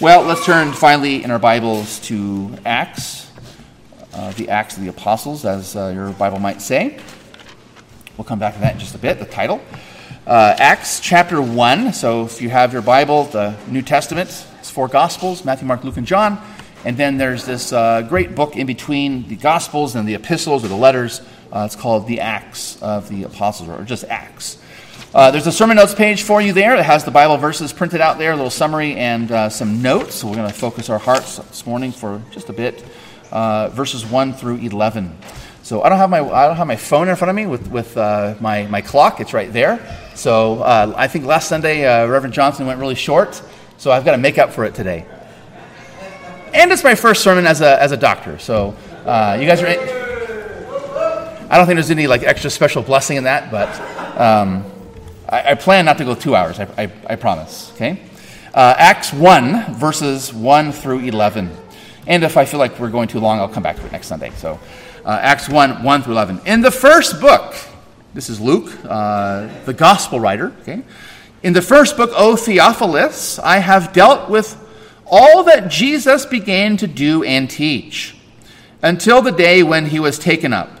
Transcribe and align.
Well, 0.00 0.22
let's 0.22 0.44
turn 0.44 0.72
finally 0.72 1.22
in 1.22 1.30
our 1.30 1.38
Bibles 1.38 2.00
to 2.00 2.52
Acts, 2.66 3.30
uh, 4.12 4.32
the 4.32 4.48
Acts 4.48 4.76
of 4.76 4.82
the 4.82 4.88
Apostles, 4.88 5.44
as 5.44 5.76
uh, 5.76 5.92
your 5.94 6.10
Bible 6.10 6.40
might 6.40 6.60
say. 6.60 6.98
We'll 8.16 8.24
come 8.24 8.40
back 8.40 8.54
to 8.54 8.60
that 8.60 8.72
in 8.72 8.80
just 8.80 8.96
a 8.96 8.98
bit, 8.98 9.20
the 9.20 9.24
title. 9.24 9.60
Uh, 10.26 10.56
Acts 10.58 10.98
chapter 10.98 11.40
1. 11.40 11.92
So 11.92 12.24
if 12.24 12.42
you 12.42 12.50
have 12.50 12.72
your 12.72 12.82
Bible, 12.82 13.26
the 13.26 13.56
New 13.68 13.82
Testament, 13.82 14.30
it's 14.58 14.68
four 14.68 14.88
Gospels 14.88 15.44
Matthew, 15.44 15.68
Mark, 15.68 15.84
Luke, 15.84 15.96
and 15.96 16.06
John. 16.06 16.44
And 16.84 16.96
then 16.96 17.16
there's 17.16 17.44
this 17.44 17.72
uh, 17.72 18.02
great 18.02 18.34
book 18.34 18.56
in 18.56 18.66
between 18.66 19.28
the 19.28 19.36
Gospels 19.36 19.94
and 19.94 20.08
the 20.08 20.14
epistles 20.14 20.64
or 20.64 20.68
the 20.68 20.74
letters. 20.74 21.20
Uh, 21.52 21.62
it's 21.66 21.76
called 21.76 22.08
the 22.08 22.18
Acts 22.18 22.82
of 22.82 23.08
the 23.08 23.22
Apostles, 23.22 23.68
or 23.68 23.84
just 23.84 24.02
Acts. 24.06 24.58
Uh, 25.14 25.30
there's 25.30 25.46
a 25.46 25.52
sermon 25.52 25.76
notes 25.76 25.94
page 25.94 26.22
for 26.24 26.42
you 26.42 26.52
there 26.52 26.76
that 26.76 26.82
has 26.82 27.04
the 27.04 27.10
Bible 27.12 27.36
verses 27.36 27.72
printed 27.72 28.00
out 28.00 28.18
there, 28.18 28.32
a 28.32 28.34
little 28.34 28.50
summary, 28.50 28.96
and 28.96 29.30
uh, 29.30 29.48
some 29.48 29.80
notes. 29.80 30.16
So 30.16 30.26
we're 30.26 30.34
going 30.34 30.48
to 30.48 30.52
focus 30.54 30.90
our 30.90 30.98
hearts 30.98 31.36
this 31.36 31.64
morning 31.64 31.92
for 31.92 32.20
just 32.32 32.48
a 32.48 32.52
bit, 32.52 32.84
uh, 33.30 33.68
verses 33.68 34.04
1 34.04 34.32
through 34.32 34.56
11. 34.56 35.16
So 35.62 35.82
I 35.82 35.88
don't 35.88 35.98
have 35.98 36.10
my, 36.10 36.18
I 36.18 36.48
don't 36.48 36.56
have 36.56 36.66
my 36.66 36.74
phone 36.74 37.08
in 37.08 37.14
front 37.14 37.30
of 37.30 37.36
me 37.36 37.46
with, 37.46 37.70
with 37.70 37.96
uh, 37.96 38.34
my, 38.40 38.66
my 38.66 38.80
clock. 38.80 39.20
It's 39.20 39.32
right 39.32 39.52
there. 39.52 39.78
So 40.16 40.58
uh, 40.64 40.92
I 40.96 41.06
think 41.06 41.26
last 41.26 41.48
Sunday, 41.48 41.86
uh, 41.86 42.08
Reverend 42.08 42.34
Johnson 42.34 42.66
went 42.66 42.80
really 42.80 42.96
short, 42.96 43.40
so 43.78 43.92
I've 43.92 44.04
got 44.04 44.12
to 44.12 44.18
make 44.18 44.38
up 44.38 44.50
for 44.50 44.64
it 44.64 44.74
today. 44.74 45.06
And 46.52 46.72
it's 46.72 46.82
my 46.82 46.96
first 46.96 47.22
sermon 47.22 47.46
as 47.46 47.60
a, 47.60 47.80
as 47.80 47.92
a 47.92 47.96
doctor. 47.96 48.40
So 48.40 48.74
you 49.04 49.46
guys 49.46 49.62
are. 49.62 49.68
I 51.48 51.56
don't 51.56 51.66
think 51.66 51.76
there's 51.76 51.92
any 51.92 52.08
like 52.08 52.24
extra 52.24 52.50
special 52.50 52.82
blessing 52.82 53.16
in 53.16 53.24
that, 53.24 53.52
but 53.52 54.20
um, 54.20 54.64
I, 55.28 55.52
I, 55.52 55.54
plan 55.54 55.84
not 55.84 55.98
to 55.98 56.04
go 56.04 56.14
two 56.14 56.36
hours, 56.36 56.60
I, 56.60 56.68
I, 56.76 56.92
I 57.06 57.16
promise, 57.16 57.72
okay? 57.74 58.00
Uh, 58.52 58.74
Acts 58.76 59.12
1, 59.12 59.74
verses 59.74 60.32
1 60.32 60.72
through 60.72 61.00
11. 61.00 61.50
And 62.06 62.22
if 62.22 62.36
I 62.36 62.44
feel 62.44 62.60
like 62.60 62.78
we're 62.78 62.90
going 62.90 63.08
too 63.08 63.20
long, 63.20 63.38
I'll 63.38 63.48
come 63.48 63.62
back 63.62 63.76
to 63.76 63.86
it 63.86 63.92
next 63.92 64.08
Sunday. 64.08 64.30
So, 64.36 64.60
uh, 65.04 65.18
Acts 65.20 65.48
1, 65.48 65.82
1 65.82 66.02
through 66.02 66.12
11. 66.12 66.40
In 66.46 66.60
the 66.60 66.70
first 66.70 67.20
book, 67.20 67.54
this 68.12 68.28
is 68.28 68.40
Luke, 68.40 68.72
uh, 68.84 69.48
the 69.64 69.72
gospel 69.72 70.20
writer, 70.20 70.52
okay? 70.60 70.82
In 71.42 71.52
the 71.52 71.62
first 71.62 71.96
book, 71.96 72.10
O 72.14 72.36
Theophilus, 72.36 73.38
I 73.38 73.58
have 73.58 73.92
dealt 73.92 74.30
with 74.30 74.60
all 75.06 75.44
that 75.44 75.68
Jesus 75.68 76.24
began 76.24 76.76
to 76.78 76.86
do 76.86 77.22
and 77.24 77.50
teach 77.50 78.16
until 78.82 79.22
the 79.22 79.32
day 79.32 79.62
when 79.62 79.86
he 79.86 79.98
was 79.98 80.18
taken 80.18 80.52
up 80.52 80.80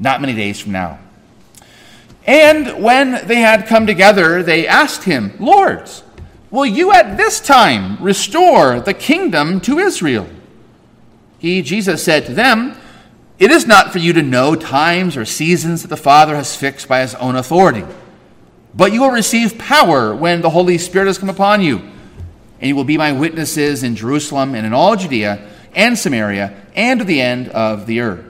not 0.00 0.20
many 0.20 0.34
days 0.34 0.58
from 0.58 0.72
now. 0.72 0.98
And 2.26 2.82
when 2.82 3.26
they 3.26 3.36
had 3.36 3.66
come 3.66 3.86
together, 3.86 4.42
they 4.42 4.66
asked 4.66 5.04
him, 5.04 5.34
Lord, 5.38 5.88
will 6.50 6.66
you 6.66 6.92
at 6.92 7.16
this 7.16 7.40
time 7.40 8.02
restore 8.02 8.80
the 8.80 8.94
kingdom 8.94 9.60
to 9.62 9.78
Israel? 9.78 10.28
He, 11.38 11.62
Jesus, 11.62 12.02
said 12.02 12.26
to 12.26 12.34
them, 12.34 12.76
It 13.38 13.50
is 13.50 13.66
not 13.66 13.92
for 13.92 13.98
you 13.98 14.12
to 14.12 14.22
know 14.22 14.54
times 14.54 15.16
or 15.16 15.24
seasons 15.24 15.82
that 15.82 15.88
the 15.88 15.96
Father 15.96 16.34
has 16.34 16.56
fixed 16.56 16.88
by 16.88 17.00
his 17.00 17.14
own 17.14 17.36
authority, 17.36 17.84
but 18.74 18.92
you 18.92 19.00
will 19.00 19.10
receive 19.10 19.58
power 19.58 20.14
when 20.14 20.42
the 20.42 20.50
Holy 20.50 20.78
Spirit 20.78 21.06
has 21.06 21.18
come 21.18 21.30
upon 21.30 21.62
you, 21.62 21.78
and 21.78 22.68
you 22.68 22.76
will 22.76 22.84
be 22.84 22.98
my 22.98 23.12
witnesses 23.12 23.82
in 23.82 23.96
Jerusalem 23.96 24.54
and 24.54 24.66
in 24.66 24.74
all 24.74 24.96
Judea 24.96 25.48
and 25.74 25.98
Samaria 25.98 26.54
and 26.74 27.00
to 27.00 27.06
the 27.06 27.20
end 27.20 27.48
of 27.48 27.86
the 27.86 28.00
earth. 28.00 28.29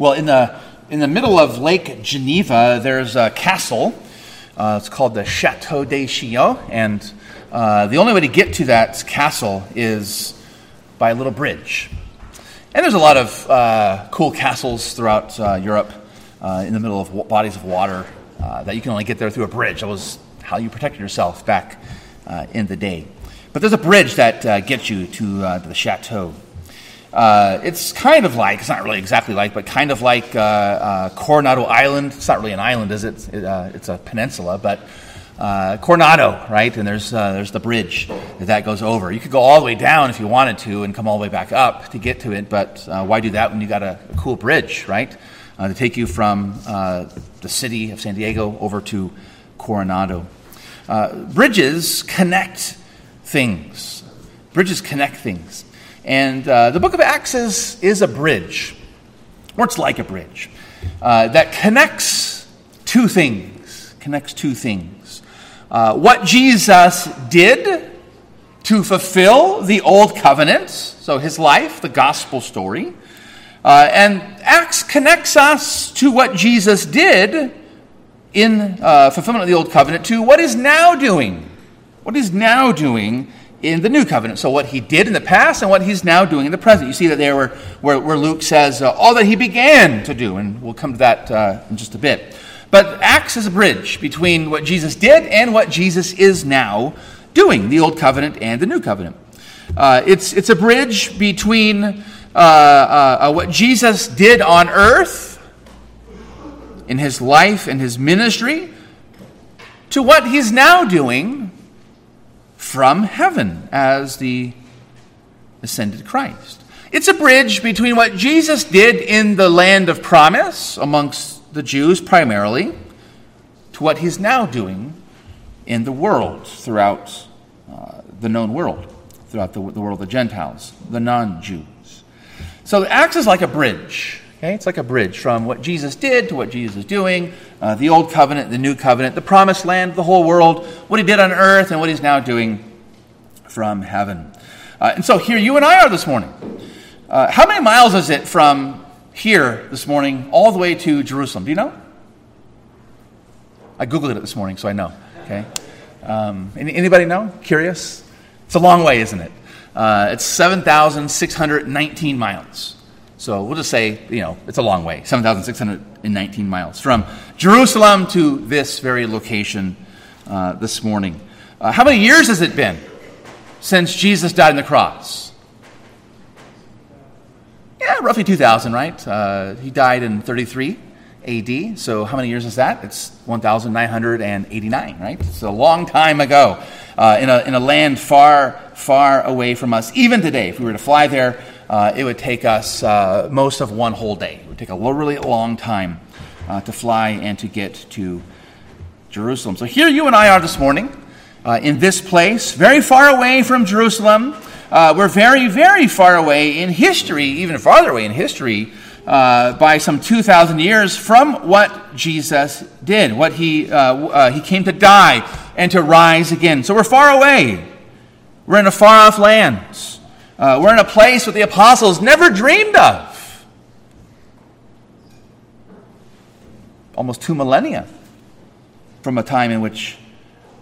Well, 0.00 0.14
in 0.14 0.24
the, 0.24 0.58
in 0.88 0.98
the 0.98 1.08
middle 1.08 1.38
of 1.38 1.58
Lake 1.58 2.00
Geneva, 2.00 2.80
there's 2.82 3.16
a 3.16 3.28
castle. 3.28 3.92
Uh, 4.56 4.78
it's 4.80 4.88
called 4.88 5.12
the 5.12 5.26
Chateau 5.26 5.84
de 5.84 6.06
Chillon. 6.06 6.56
And 6.70 7.12
uh, 7.52 7.86
the 7.86 7.98
only 7.98 8.14
way 8.14 8.20
to 8.20 8.28
get 8.28 8.54
to 8.54 8.64
that 8.64 9.04
castle 9.06 9.62
is 9.74 10.42
by 10.98 11.10
a 11.10 11.14
little 11.14 11.32
bridge. 11.32 11.90
And 12.74 12.82
there's 12.82 12.94
a 12.94 12.98
lot 12.98 13.18
of 13.18 13.50
uh, 13.50 14.08
cool 14.10 14.30
castles 14.30 14.94
throughout 14.94 15.38
uh, 15.38 15.56
Europe 15.56 15.92
uh, 16.40 16.64
in 16.66 16.72
the 16.72 16.80
middle 16.80 17.02
of 17.02 17.08
w- 17.08 17.28
bodies 17.28 17.56
of 17.56 17.64
water 17.64 18.06
uh, 18.42 18.62
that 18.62 18.74
you 18.74 18.80
can 18.80 18.92
only 18.92 19.04
get 19.04 19.18
there 19.18 19.28
through 19.28 19.44
a 19.44 19.48
bridge. 19.48 19.82
That 19.82 19.88
was 19.88 20.18
how 20.40 20.56
you 20.56 20.70
protected 20.70 20.98
yourself 21.02 21.44
back 21.44 21.78
in 22.54 22.66
the 22.68 22.76
day. 22.76 23.06
But 23.52 23.60
there's 23.60 23.74
a 23.74 23.76
bridge 23.76 24.14
that 24.14 24.66
gets 24.66 24.88
you 24.88 25.06
to 25.08 25.40
the 25.40 25.74
chateau. 25.74 26.32
Uh, 27.12 27.58
it's 27.64 27.92
kind 27.92 28.24
of 28.24 28.36
like, 28.36 28.60
it's 28.60 28.68
not 28.68 28.84
really 28.84 28.98
exactly 28.98 29.34
like, 29.34 29.52
but 29.52 29.66
kind 29.66 29.90
of 29.90 30.00
like 30.00 30.36
uh, 30.36 30.38
uh, 30.38 31.08
Coronado 31.10 31.64
Island. 31.64 32.12
It's 32.12 32.28
not 32.28 32.38
really 32.38 32.52
an 32.52 32.60
island, 32.60 32.92
is 32.92 33.02
it? 33.02 33.28
it 33.34 33.44
uh, 33.44 33.70
it's 33.74 33.88
a 33.88 33.98
peninsula, 33.98 34.58
but 34.58 34.80
uh, 35.38 35.78
Coronado, 35.78 36.46
right? 36.48 36.76
And 36.76 36.86
there's, 36.86 37.12
uh, 37.12 37.32
there's 37.32 37.50
the 37.50 37.58
bridge 37.58 38.06
that 38.06 38.46
that 38.46 38.64
goes 38.64 38.80
over. 38.80 39.10
You 39.10 39.18
could 39.18 39.32
go 39.32 39.40
all 39.40 39.58
the 39.58 39.64
way 39.64 39.74
down 39.74 40.10
if 40.10 40.20
you 40.20 40.28
wanted 40.28 40.58
to 40.58 40.84
and 40.84 40.94
come 40.94 41.08
all 41.08 41.18
the 41.18 41.22
way 41.22 41.28
back 41.28 41.50
up 41.50 41.88
to 41.90 41.98
get 41.98 42.20
to 42.20 42.32
it, 42.32 42.48
but 42.48 42.86
why 42.86 43.18
do 43.20 43.30
that 43.30 43.50
when 43.50 43.60
you 43.60 43.66
got 43.66 43.82
a, 43.82 43.98
a 44.12 44.16
cool 44.16 44.36
bridge, 44.36 44.86
right? 44.86 45.16
to 45.58 45.74
take 45.74 45.98
you 45.98 46.06
from 46.06 46.54
the 46.64 47.48
city 47.48 47.90
of 47.90 48.00
San 48.00 48.14
Diego 48.14 48.56
over 48.60 48.80
to 48.80 49.10
Coronado. 49.58 50.26
bridges 51.34 52.02
connect 52.04 52.78
things. 53.24 54.04
Bridges 54.52 54.80
connect 54.80 55.16
things. 55.16 55.64
And 56.10 56.48
uh, 56.48 56.70
the 56.70 56.80
book 56.80 56.92
of 56.92 56.98
Acts 56.98 57.36
is, 57.36 57.80
is 57.84 58.02
a 58.02 58.08
bridge, 58.08 58.74
or 59.56 59.64
it's 59.64 59.78
like 59.78 60.00
a 60.00 60.04
bridge, 60.04 60.50
uh, 61.00 61.28
that 61.28 61.52
connects 61.52 62.48
two 62.84 63.06
things. 63.06 63.94
Connects 64.00 64.32
two 64.32 64.54
things. 64.54 65.22
Uh, 65.70 65.96
what 65.96 66.24
Jesus 66.24 67.04
did 67.28 67.92
to 68.64 68.82
fulfill 68.82 69.60
the 69.62 69.82
old 69.82 70.16
covenant, 70.16 70.70
so 70.70 71.18
his 71.18 71.38
life, 71.38 71.80
the 71.80 71.88
gospel 71.88 72.40
story. 72.40 72.92
Uh, 73.64 73.88
and 73.92 74.20
Acts 74.42 74.82
connects 74.82 75.36
us 75.36 75.92
to 75.92 76.10
what 76.10 76.34
Jesus 76.34 76.86
did 76.86 77.52
in 78.32 78.80
uh, 78.82 79.10
fulfillment 79.10 79.44
of 79.44 79.48
the 79.48 79.54
old 79.54 79.70
covenant 79.70 80.06
to 80.06 80.22
what 80.22 80.40
is 80.40 80.56
now 80.56 80.96
doing. 80.96 81.48
What 82.02 82.16
is 82.16 82.32
now 82.32 82.72
doing 82.72 83.30
in 83.62 83.82
the 83.82 83.88
new 83.88 84.04
covenant. 84.04 84.38
So, 84.38 84.50
what 84.50 84.66
he 84.66 84.80
did 84.80 85.06
in 85.06 85.12
the 85.12 85.20
past 85.20 85.62
and 85.62 85.70
what 85.70 85.82
he's 85.82 86.04
now 86.04 86.24
doing 86.24 86.46
in 86.46 86.52
the 86.52 86.58
present. 86.58 86.88
You 86.88 86.94
see 86.94 87.06
that 87.08 87.18
there 87.18 87.36
where, 87.36 87.48
where, 87.80 88.00
where 88.00 88.16
Luke 88.16 88.42
says 88.42 88.82
uh, 88.82 88.92
all 88.92 89.14
that 89.14 89.26
he 89.26 89.36
began 89.36 90.04
to 90.04 90.14
do, 90.14 90.36
and 90.36 90.60
we'll 90.62 90.74
come 90.74 90.92
to 90.92 90.98
that 90.98 91.30
uh, 91.30 91.60
in 91.70 91.76
just 91.76 91.94
a 91.94 91.98
bit. 91.98 92.36
But 92.70 93.02
acts 93.02 93.36
as 93.36 93.46
a 93.46 93.50
bridge 93.50 94.00
between 94.00 94.50
what 94.50 94.64
Jesus 94.64 94.94
did 94.94 95.24
and 95.26 95.52
what 95.52 95.70
Jesus 95.70 96.12
is 96.12 96.44
now 96.44 96.94
doing, 97.34 97.68
the 97.68 97.80
old 97.80 97.98
covenant 97.98 98.38
and 98.40 98.60
the 98.60 98.66
new 98.66 98.80
covenant. 98.80 99.16
Uh, 99.76 100.02
it's, 100.06 100.32
it's 100.32 100.50
a 100.50 100.56
bridge 100.56 101.18
between 101.18 101.84
uh, 101.84 102.02
uh, 102.34 103.18
uh, 103.20 103.32
what 103.32 103.50
Jesus 103.50 104.06
did 104.06 104.40
on 104.40 104.68
earth 104.68 105.38
in 106.88 106.98
his 106.98 107.20
life 107.20 107.66
and 107.66 107.80
his 107.80 107.98
ministry 107.98 108.72
to 109.90 110.02
what 110.02 110.26
he's 110.28 110.52
now 110.52 110.84
doing 110.84 111.49
from 112.70 113.02
heaven 113.02 113.68
as 113.72 114.18
the 114.18 114.52
ascended 115.60 116.06
Christ. 116.06 116.62
It's 116.92 117.08
a 117.08 117.14
bridge 117.14 117.64
between 117.64 117.96
what 117.96 118.14
Jesus 118.14 118.62
did 118.62 118.94
in 118.94 119.34
the 119.34 119.50
land 119.50 119.88
of 119.88 120.02
promise 120.02 120.76
amongst 120.76 121.52
the 121.52 121.64
Jews 121.64 122.00
primarily 122.00 122.72
to 123.72 123.82
what 123.82 123.98
he's 123.98 124.20
now 124.20 124.46
doing 124.46 124.94
in 125.66 125.82
the 125.82 125.90
world 125.90 126.46
throughout 126.46 127.26
uh, 127.68 128.02
the 128.20 128.28
known 128.28 128.54
world, 128.54 128.86
throughout 129.30 129.52
the, 129.52 129.60
the 129.72 129.80
world 129.80 130.00
of 130.00 130.06
the 130.06 130.12
Gentiles, 130.12 130.72
the 130.90 131.00
non 131.00 131.42
Jews. 131.42 132.04
So 132.62 132.84
Acts 132.84 133.16
is 133.16 133.26
like 133.26 133.42
a 133.42 133.48
bridge. 133.48 134.20
Okay? 134.40 134.54
It's 134.54 134.64
like 134.64 134.78
a 134.78 134.82
bridge 134.82 135.18
from 135.18 135.44
what 135.44 135.60
Jesus 135.60 135.94
did 135.94 136.30
to 136.30 136.34
what 136.34 136.48
Jesus 136.48 136.78
is 136.78 136.84
doing, 136.86 137.34
uh, 137.60 137.74
the 137.74 137.90
old 137.90 138.10
covenant, 138.10 138.50
the 138.50 138.56
new 138.56 138.74
covenant, 138.74 139.14
the 139.14 139.20
promised 139.20 139.66
land, 139.66 139.96
the 139.96 140.02
whole 140.02 140.24
world, 140.24 140.64
what 140.88 140.98
he 140.98 141.04
did 141.04 141.20
on 141.20 141.30
earth, 141.30 141.70
and 141.70 141.78
what 141.78 141.90
he's 141.90 142.00
now 142.00 142.20
doing 142.20 142.64
from 143.50 143.82
heaven. 143.82 144.32
Uh, 144.80 144.92
and 144.94 145.04
so 145.04 145.18
here 145.18 145.36
you 145.36 145.56
and 145.56 145.64
I 145.64 145.84
are 145.84 145.90
this 145.90 146.06
morning. 146.06 146.32
Uh, 147.06 147.30
how 147.30 147.46
many 147.46 147.62
miles 147.62 147.92
is 147.92 148.08
it 148.08 148.26
from 148.26 148.82
here 149.12 149.68
this 149.70 149.86
morning 149.86 150.30
all 150.32 150.52
the 150.52 150.58
way 150.58 150.74
to 150.74 151.02
Jerusalem? 151.02 151.44
Do 151.44 151.50
you 151.50 151.56
know? 151.56 151.78
I 153.78 153.84
Googled 153.84 154.16
it 154.16 154.20
this 154.20 154.36
morning, 154.36 154.56
so 154.56 154.70
I 154.70 154.72
know. 154.72 154.90
Okay. 155.24 155.44
Um, 156.02 156.50
anybody 156.56 157.04
know? 157.04 157.30
Curious? 157.42 158.02
It's 158.46 158.54
a 158.54 158.58
long 158.58 158.84
way, 158.84 159.02
isn't 159.02 159.20
it? 159.20 159.32
Uh, 159.76 160.08
it's 160.12 160.24
7,619 160.24 162.16
miles. 162.16 162.79
So 163.20 163.44
we'll 163.44 163.56
just 163.56 163.68
say, 163.68 164.00
you 164.08 164.22
know, 164.22 164.38
it's 164.46 164.56
a 164.56 164.62
long 164.62 164.82
way 164.82 165.02
7,619 165.04 166.48
miles 166.48 166.80
from 166.80 167.04
Jerusalem 167.36 168.06
to 168.12 168.38
this 168.38 168.78
very 168.78 169.06
location 169.06 169.76
uh, 170.26 170.54
this 170.54 170.82
morning. 170.82 171.20
Uh, 171.60 171.70
how 171.70 171.84
many 171.84 171.98
years 171.98 172.28
has 172.28 172.40
it 172.40 172.56
been 172.56 172.78
since 173.60 173.94
Jesus 173.94 174.32
died 174.32 174.52
on 174.52 174.56
the 174.56 174.62
cross? 174.62 175.34
Yeah, 177.78 177.98
roughly 178.00 178.24
2,000, 178.24 178.72
right? 178.72 179.06
Uh, 179.06 179.54
he 179.56 179.70
died 179.70 180.02
in 180.02 180.22
33 180.22 180.78
AD. 181.26 181.78
So 181.78 182.06
how 182.06 182.16
many 182.16 182.30
years 182.30 182.46
is 182.46 182.54
that? 182.54 182.82
It's 182.84 183.10
1,989, 183.26 184.98
right? 184.98 185.20
It's 185.20 185.42
a 185.42 185.50
long 185.50 185.84
time 185.84 186.22
ago 186.22 186.62
uh, 186.96 187.18
in, 187.20 187.28
a, 187.28 187.40
in 187.40 187.52
a 187.52 187.60
land 187.60 188.00
far, 188.00 188.52
far 188.74 189.22
away 189.22 189.54
from 189.54 189.74
us. 189.74 189.94
Even 189.94 190.22
today, 190.22 190.48
if 190.48 190.58
we 190.58 190.64
were 190.64 190.72
to 190.72 190.78
fly 190.78 191.06
there, 191.06 191.38
uh, 191.70 191.92
it 191.94 192.02
would 192.02 192.18
take 192.18 192.44
us 192.44 192.82
uh, 192.82 193.28
most 193.30 193.60
of 193.60 193.70
one 193.70 193.92
whole 193.92 194.16
day. 194.16 194.40
It 194.42 194.48
would 194.48 194.58
take 194.58 194.70
a 194.70 194.76
really 194.76 195.18
long 195.18 195.56
time 195.56 196.00
uh, 196.48 196.60
to 196.62 196.72
fly 196.72 197.10
and 197.10 197.38
to 197.38 197.46
get 197.46 197.86
to 197.90 198.20
Jerusalem. 199.08 199.56
So 199.56 199.66
here 199.66 199.86
you 199.86 200.08
and 200.08 200.16
I 200.16 200.30
are 200.30 200.40
this 200.40 200.58
morning 200.58 200.90
uh, 201.44 201.60
in 201.62 201.78
this 201.78 202.00
place, 202.00 202.50
very 202.50 202.80
far 202.80 203.16
away 203.16 203.44
from 203.44 203.66
Jerusalem. 203.66 204.34
Uh, 204.72 204.94
we're 204.96 205.06
very, 205.06 205.46
very 205.46 205.86
far 205.86 206.16
away 206.16 206.58
in 206.58 206.70
history, 206.70 207.26
even 207.26 207.56
farther 207.56 207.90
away 207.90 208.04
in 208.04 208.10
history 208.10 208.72
uh, 209.06 209.52
by 209.52 209.78
some 209.78 210.00
2,000 210.00 210.58
years 210.58 210.96
from 210.96 211.46
what 211.46 211.94
Jesus 211.94 212.64
did, 212.82 213.12
what 213.12 213.34
he, 213.34 213.66
he 213.66 214.40
came 214.40 214.64
to 214.64 214.72
die 214.72 215.24
and 215.56 215.70
to 215.70 215.82
rise 215.82 216.32
again. 216.32 216.64
So 216.64 216.74
we're 216.74 216.82
far 216.82 217.16
away. 217.16 217.64
We're 218.44 218.58
in 218.58 218.66
a 218.66 218.72
far 218.72 219.06
off 219.06 219.20
land. 219.20 219.64
Uh, 220.40 220.58
we're 220.58 220.72
in 220.72 220.78
a 220.78 220.84
place 220.84 221.26
that 221.26 221.34
the 221.34 221.42
apostles 221.42 222.00
never 222.00 222.30
dreamed 222.30 222.74
of. 222.74 223.44
Almost 226.96 227.20
two 227.20 227.34
millennia 227.34 227.86
from 229.02 229.18
a 229.18 229.22
time 229.22 229.50
in 229.50 229.60
which 229.60 229.98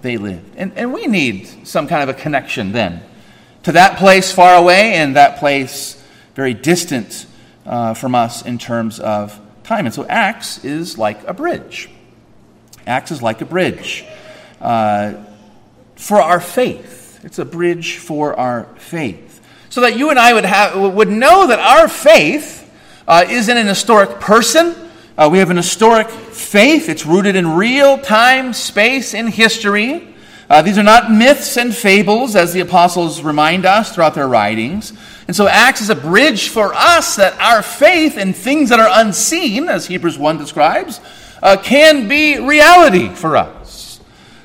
they 0.03 0.17
lived. 0.17 0.57
And, 0.57 0.77
and 0.77 0.93
we 0.93 1.07
need 1.07 1.47
some 1.65 1.87
kind 1.87 2.03
of 2.03 2.09
a 2.09 2.21
connection 2.21 2.73
then 2.73 3.05
to 3.63 3.73
that 3.73 3.99
place 3.99 4.33
far 4.33 4.57
away 4.57 4.95
and 4.95 5.15
that 5.15 5.39
place 5.39 6.03
very 6.35 6.55
distant 6.55 7.27
uh, 7.65 7.95
from 7.95 8.17
us 8.17 8.45
in 8.45 8.59
terms 8.59 8.99
of 8.99 9.41
time. 9.63 9.87
And 9.87 9.95
so 9.95 10.05
Acts 10.07 10.65
is 10.65 10.99
like 10.99 11.23
a 11.23 11.33
bridge. 11.33 11.89
Acts 12.85 13.13
is 13.13 13.23
like 13.23 13.43
a 13.43 13.47
bridge 13.47 14.05
uh, 14.61 15.15
for 15.95 16.21
our 16.21 16.41
faith. 16.41 17.21
It's 17.23 17.39
a 17.39 17.45
bridge 17.45 17.99
for 17.99 18.35
our 18.35 18.65
faith. 18.75 19.28
So 19.79 19.83
that 19.83 19.97
you 19.97 20.11
and 20.11 20.19
I 20.19 20.33
would, 20.33 20.45
have, 20.45 20.77
would 20.77 21.09
know 21.09 21.47
that 21.47 21.61
our 21.61 21.87
faith 21.87 22.69
uh, 23.07 23.25
is 23.29 23.49
in 23.49 23.57
an 23.57 23.69
historic 23.69 24.19
person. 24.19 24.75
Uh, 25.17 25.29
we 25.31 25.39
have 25.39 25.51
an 25.51 25.57
historic 25.57 26.11
faith. 26.11 26.89
It's 26.89 27.07
rooted 27.07 27.37
in 27.37 27.55
real 27.55 27.97
time, 27.97 28.55
space, 28.55 29.15
and 29.15 29.31
history. 29.31 30.17
Uh, 30.51 30.63
these 30.63 30.79
are 30.79 30.83
not 30.83 31.13
myths 31.13 31.57
and 31.57 31.73
fables, 31.73 32.35
as 32.35 32.53
the 32.53 32.59
apostles 32.59 33.23
remind 33.23 33.65
us 33.67 33.95
throughout 33.95 34.17
their 34.17 34.27
writings. 34.27 34.93
And 35.29 35.37
so 35.37 35.47
acts 35.47 35.81
is 35.81 35.91
a 35.91 35.95
bridge 35.95 36.49
for 36.49 36.75
us 36.75 37.15
that 37.15 37.39
our 37.39 37.63
faith 37.63 38.19
in 38.19 38.33
things 38.33 38.71
that 38.71 38.81
are 38.81 38.91
unseen, 38.91 39.69
as 39.69 39.87
Hebrews 39.87 40.19
1 40.19 40.39
describes, 40.39 41.01
uh, 41.41 41.57
can 41.57 42.09
be 42.09 42.41
reality 42.41 43.11
for 43.11 43.37
us. 43.37 43.58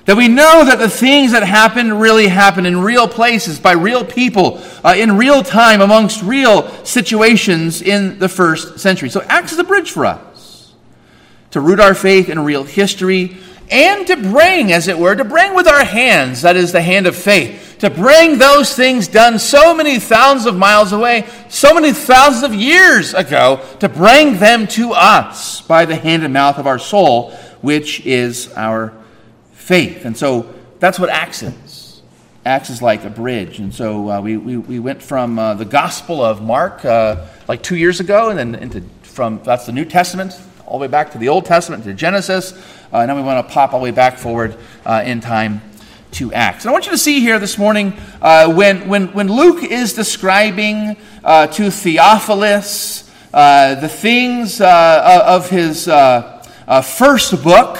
That 0.05 0.17
we 0.17 0.27
know 0.27 0.65
that 0.65 0.79
the 0.79 0.89
things 0.89 1.31
that 1.31 1.43
happen 1.43 1.93
really 1.93 2.27
happen 2.27 2.65
in 2.65 2.81
real 2.81 3.07
places, 3.07 3.57
by 3.57 3.71
real 3.71 4.03
people, 4.03 4.61
uh, 4.83 4.95
in 4.97 5.17
real 5.17 5.43
time, 5.43 5.79
amongst 5.79 6.21
real 6.23 6.69
situations 6.83 7.81
in 7.81 8.19
the 8.19 8.27
first 8.27 8.79
century. 8.79 9.09
So 9.09 9.21
acts 9.21 9.53
as 9.53 9.59
a 9.59 9.63
bridge 9.63 9.91
for 9.91 10.05
us 10.05 10.73
to 11.51 11.61
root 11.61 11.79
our 11.79 11.93
faith 11.93 12.27
in 12.27 12.39
real 12.39 12.63
history 12.63 13.37
and 13.71 14.05
to 14.07 14.17
bring, 14.17 14.73
as 14.73 14.89
it 14.89 14.99
were, 14.99 15.15
to 15.15 15.23
bring 15.23 15.55
with 15.55 15.67
our 15.67 15.85
hands, 15.85 16.41
that 16.41 16.57
is 16.57 16.73
the 16.73 16.81
hand 16.81 17.07
of 17.07 17.15
faith, 17.15 17.77
to 17.79 17.89
bring 17.89 18.37
those 18.37 18.75
things 18.75 19.07
done 19.07 19.39
so 19.39 19.73
many 19.73 19.99
thousands 19.99 20.45
of 20.45 20.57
miles 20.57 20.91
away, 20.91 21.25
so 21.47 21.73
many 21.73 21.93
thousands 21.93 22.43
of 22.43 22.53
years 22.53 23.13
ago, 23.13 23.65
to 23.79 23.87
bring 23.87 24.37
them 24.37 24.67
to 24.67 24.91
us 24.91 25.61
by 25.61 25.85
the 25.85 25.95
hand 25.95 26.23
and 26.23 26.33
mouth 26.33 26.57
of 26.57 26.67
our 26.67 26.77
soul, 26.77 27.31
which 27.61 28.05
is 28.05 28.51
our 28.53 28.93
faith. 29.63 30.03
And 30.03 30.17
so 30.17 30.53
that's 30.79 30.99
what 30.99 31.09
Acts 31.09 31.41
is. 31.41 32.01
Acts 32.45 32.69
is 32.69 32.81
like 32.81 33.05
a 33.05 33.09
bridge. 33.09 33.59
And 33.59 33.73
so 33.73 34.09
uh, 34.09 34.21
we, 34.21 34.35
we, 34.35 34.57
we, 34.57 34.79
went 34.79 35.01
from 35.01 35.39
uh, 35.39 35.53
the 35.53 35.63
Gospel 35.63 36.21
of 36.21 36.41
Mark 36.41 36.83
uh, 36.83 37.25
like 37.47 37.63
two 37.63 37.77
years 37.77 38.01
ago, 38.01 38.29
and 38.29 38.37
then 38.37 38.55
into 38.55 38.81
from 39.03 39.39
that's 39.45 39.65
the 39.65 39.71
New 39.71 39.85
Testament, 39.85 40.37
all 40.65 40.77
the 40.77 40.81
way 40.81 40.87
back 40.89 41.11
to 41.11 41.17
the 41.17 41.29
Old 41.29 41.45
Testament, 41.45 41.85
to 41.85 41.93
Genesis. 41.93 42.51
Uh, 42.91 43.05
then 43.05 43.15
we 43.15 43.21
want 43.21 43.47
to 43.47 43.53
pop 43.53 43.71
all 43.73 43.79
the 43.79 43.83
way 43.85 43.91
back 43.91 44.17
forward 44.17 44.57
uh, 44.85 45.03
in 45.05 45.21
time 45.21 45.61
to 46.11 46.33
Acts. 46.33 46.65
And 46.65 46.69
I 46.71 46.73
want 46.73 46.85
you 46.85 46.91
to 46.91 46.97
see 46.97 47.21
here 47.21 47.39
this 47.39 47.57
morning 47.57 47.93
uh, 48.21 48.51
when, 48.51 48.89
when, 48.89 49.13
when 49.13 49.29
Luke 49.29 49.63
is 49.63 49.93
describing 49.93 50.97
to 51.23 51.71
Theophilus 51.71 53.09
the 53.31 53.89
things 53.89 54.59
of 54.59 55.49
his 55.49 55.85
first 55.85 57.41
book. 57.41 57.79